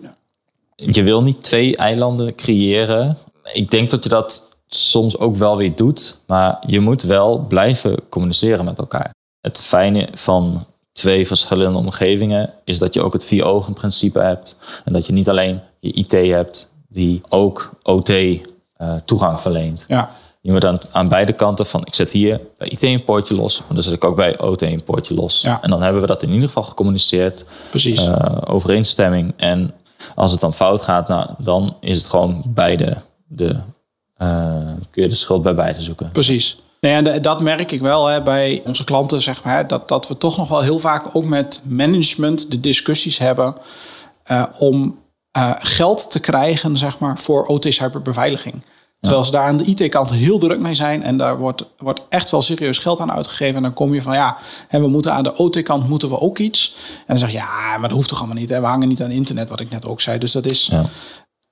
Je 0.75 1.03
wil 1.03 1.23
niet 1.23 1.43
twee 1.43 1.75
eilanden 1.77 2.35
creëren. 2.35 3.17
Ik 3.53 3.71
denk 3.71 3.89
dat 3.89 4.03
je 4.03 4.09
dat 4.09 4.49
soms 4.75 5.17
ook 5.17 5.35
wel 5.35 5.57
weer 5.57 5.75
doet, 5.75 6.17
maar 6.25 6.63
je 6.67 6.79
moet 6.79 7.01
wel 7.01 7.39
blijven 7.39 7.99
communiceren 8.09 8.65
met 8.65 8.77
elkaar. 8.77 9.13
Het 9.41 9.59
fijne 9.59 10.07
van 10.13 10.65
twee 10.91 11.27
verschillende 11.27 11.77
omgevingen 11.77 12.53
is 12.63 12.79
dat 12.79 12.93
je 12.93 13.01
ook 13.01 13.13
het 13.13 13.25
vier 13.25 13.45
ogen 13.45 13.73
principe 13.73 14.19
hebt. 14.19 14.57
En 14.85 14.93
dat 14.93 15.05
je 15.05 15.13
niet 15.13 15.29
alleen 15.29 15.59
je 15.79 15.91
IT 15.91 16.11
hebt 16.11 16.71
die 16.87 17.21
ook 17.29 17.71
OT 17.83 18.09
eh, 18.09 18.39
toegang 19.05 19.41
verleent. 19.41 19.85
Ja. 19.87 20.11
Je 20.41 20.51
moet 20.51 20.65
aan, 20.65 20.79
aan 20.91 21.07
beide 21.07 21.33
kanten 21.33 21.65
van, 21.65 21.81
ik 21.85 21.95
zet 21.95 22.11
hier 22.11 22.41
bij 22.57 22.67
IT 22.67 22.83
een 22.83 23.03
poortje 23.03 23.35
los, 23.35 23.59
maar 23.59 23.73
dan 23.73 23.83
zet 23.83 23.93
ik 23.93 24.03
ook 24.03 24.15
bij 24.15 24.39
OT 24.39 24.61
een 24.61 24.83
poortje 24.83 25.13
los. 25.13 25.41
Ja. 25.41 25.61
En 25.61 25.69
dan 25.69 25.81
hebben 25.81 26.01
we 26.01 26.07
dat 26.07 26.23
in 26.23 26.29
ieder 26.29 26.47
geval 26.47 26.63
gecommuniceerd, 26.63 27.45
Precies. 27.69 28.07
eh, 28.07 28.37
overeenstemming. 28.45 29.33
En 29.37 29.73
als 30.15 30.31
het 30.31 30.41
dan 30.41 30.53
fout 30.53 30.81
gaat, 30.81 31.07
nou, 31.07 31.29
dan 31.37 31.75
is 31.79 31.97
het 31.97 32.07
gewoon 32.07 32.43
beide 32.47 32.97
de, 33.27 33.55
kun 34.91 35.03
je 35.03 35.07
de 35.07 35.15
schuld 35.15 35.41
bij 35.41 35.55
beide 35.55 35.81
zoeken. 35.81 36.11
Precies. 36.11 36.61
Nee, 36.81 36.93
en 36.93 37.21
dat 37.21 37.41
merk 37.41 37.71
ik 37.71 37.81
wel 37.81 38.07
hè, 38.07 38.23
bij 38.23 38.61
onze 38.65 38.83
klanten, 38.83 39.21
zeg 39.21 39.43
maar, 39.43 39.67
dat, 39.67 39.87
dat 39.87 40.07
we 40.07 40.17
toch 40.17 40.37
nog 40.37 40.47
wel 40.47 40.61
heel 40.61 40.79
vaak 40.79 41.15
ook 41.15 41.25
met 41.25 41.61
management 41.63 42.51
de 42.51 42.59
discussies 42.59 43.17
hebben 43.17 43.55
eh, 44.23 44.43
om 44.57 44.99
eh, 45.31 45.51
geld 45.59 46.11
te 46.11 46.19
krijgen, 46.19 46.77
zeg 46.77 46.99
maar, 46.99 47.17
voor 47.17 47.45
OT-cyberbeveiliging. 47.45 48.63
Terwijl 48.99 49.23
ze 49.23 49.31
daar 49.31 49.47
aan 49.47 49.57
de 49.57 49.63
IT-kant 49.63 50.11
heel 50.11 50.39
druk 50.39 50.59
mee 50.59 50.75
zijn 50.75 51.03
en 51.03 51.17
daar 51.17 51.37
wordt, 51.37 51.65
wordt 51.77 52.01
echt 52.09 52.31
wel 52.31 52.41
serieus 52.41 52.77
geld 52.77 52.99
aan 52.99 53.11
uitgegeven. 53.11 53.55
En 53.55 53.61
dan 53.61 53.73
kom 53.73 53.93
je 53.93 54.01
van 54.01 54.13
ja, 54.13 54.37
en 54.67 54.81
we 54.81 54.87
moeten 54.87 55.13
aan 55.13 55.23
de 55.23 55.35
OT-kant 55.35 55.89
moeten 55.89 56.09
we 56.09 56.19
ook 56.19 56.37
iets. 56.37 56.75
En 56.97 57.03
dan 57.07 57.19
zeg 57.19 57.31
je 57.31 57.37
ja, 57.37 57.77
maar 57.77 57.87
dat 57.87 57.91
hoeft 57.91 58.09
toch 58.09 58.17
allemaal 58.17 58.37
niet. 58.37 58.49
Hè? 58.49 58.59
We 58.59 58.65
hangen 58.65 58.87
niet 58.87 59.01
aan 59.01 59.11
internet, 59.11 59.49
wat 59.49 59.59
ik 59.59 59.69
net 59.69 59.87
ook 59.87 60.01
zei. 60.01 60.17
Dus 60.17 60.31
dat 60.31 60.45
is, 60.45 60.65
Ja. 60.71 60.85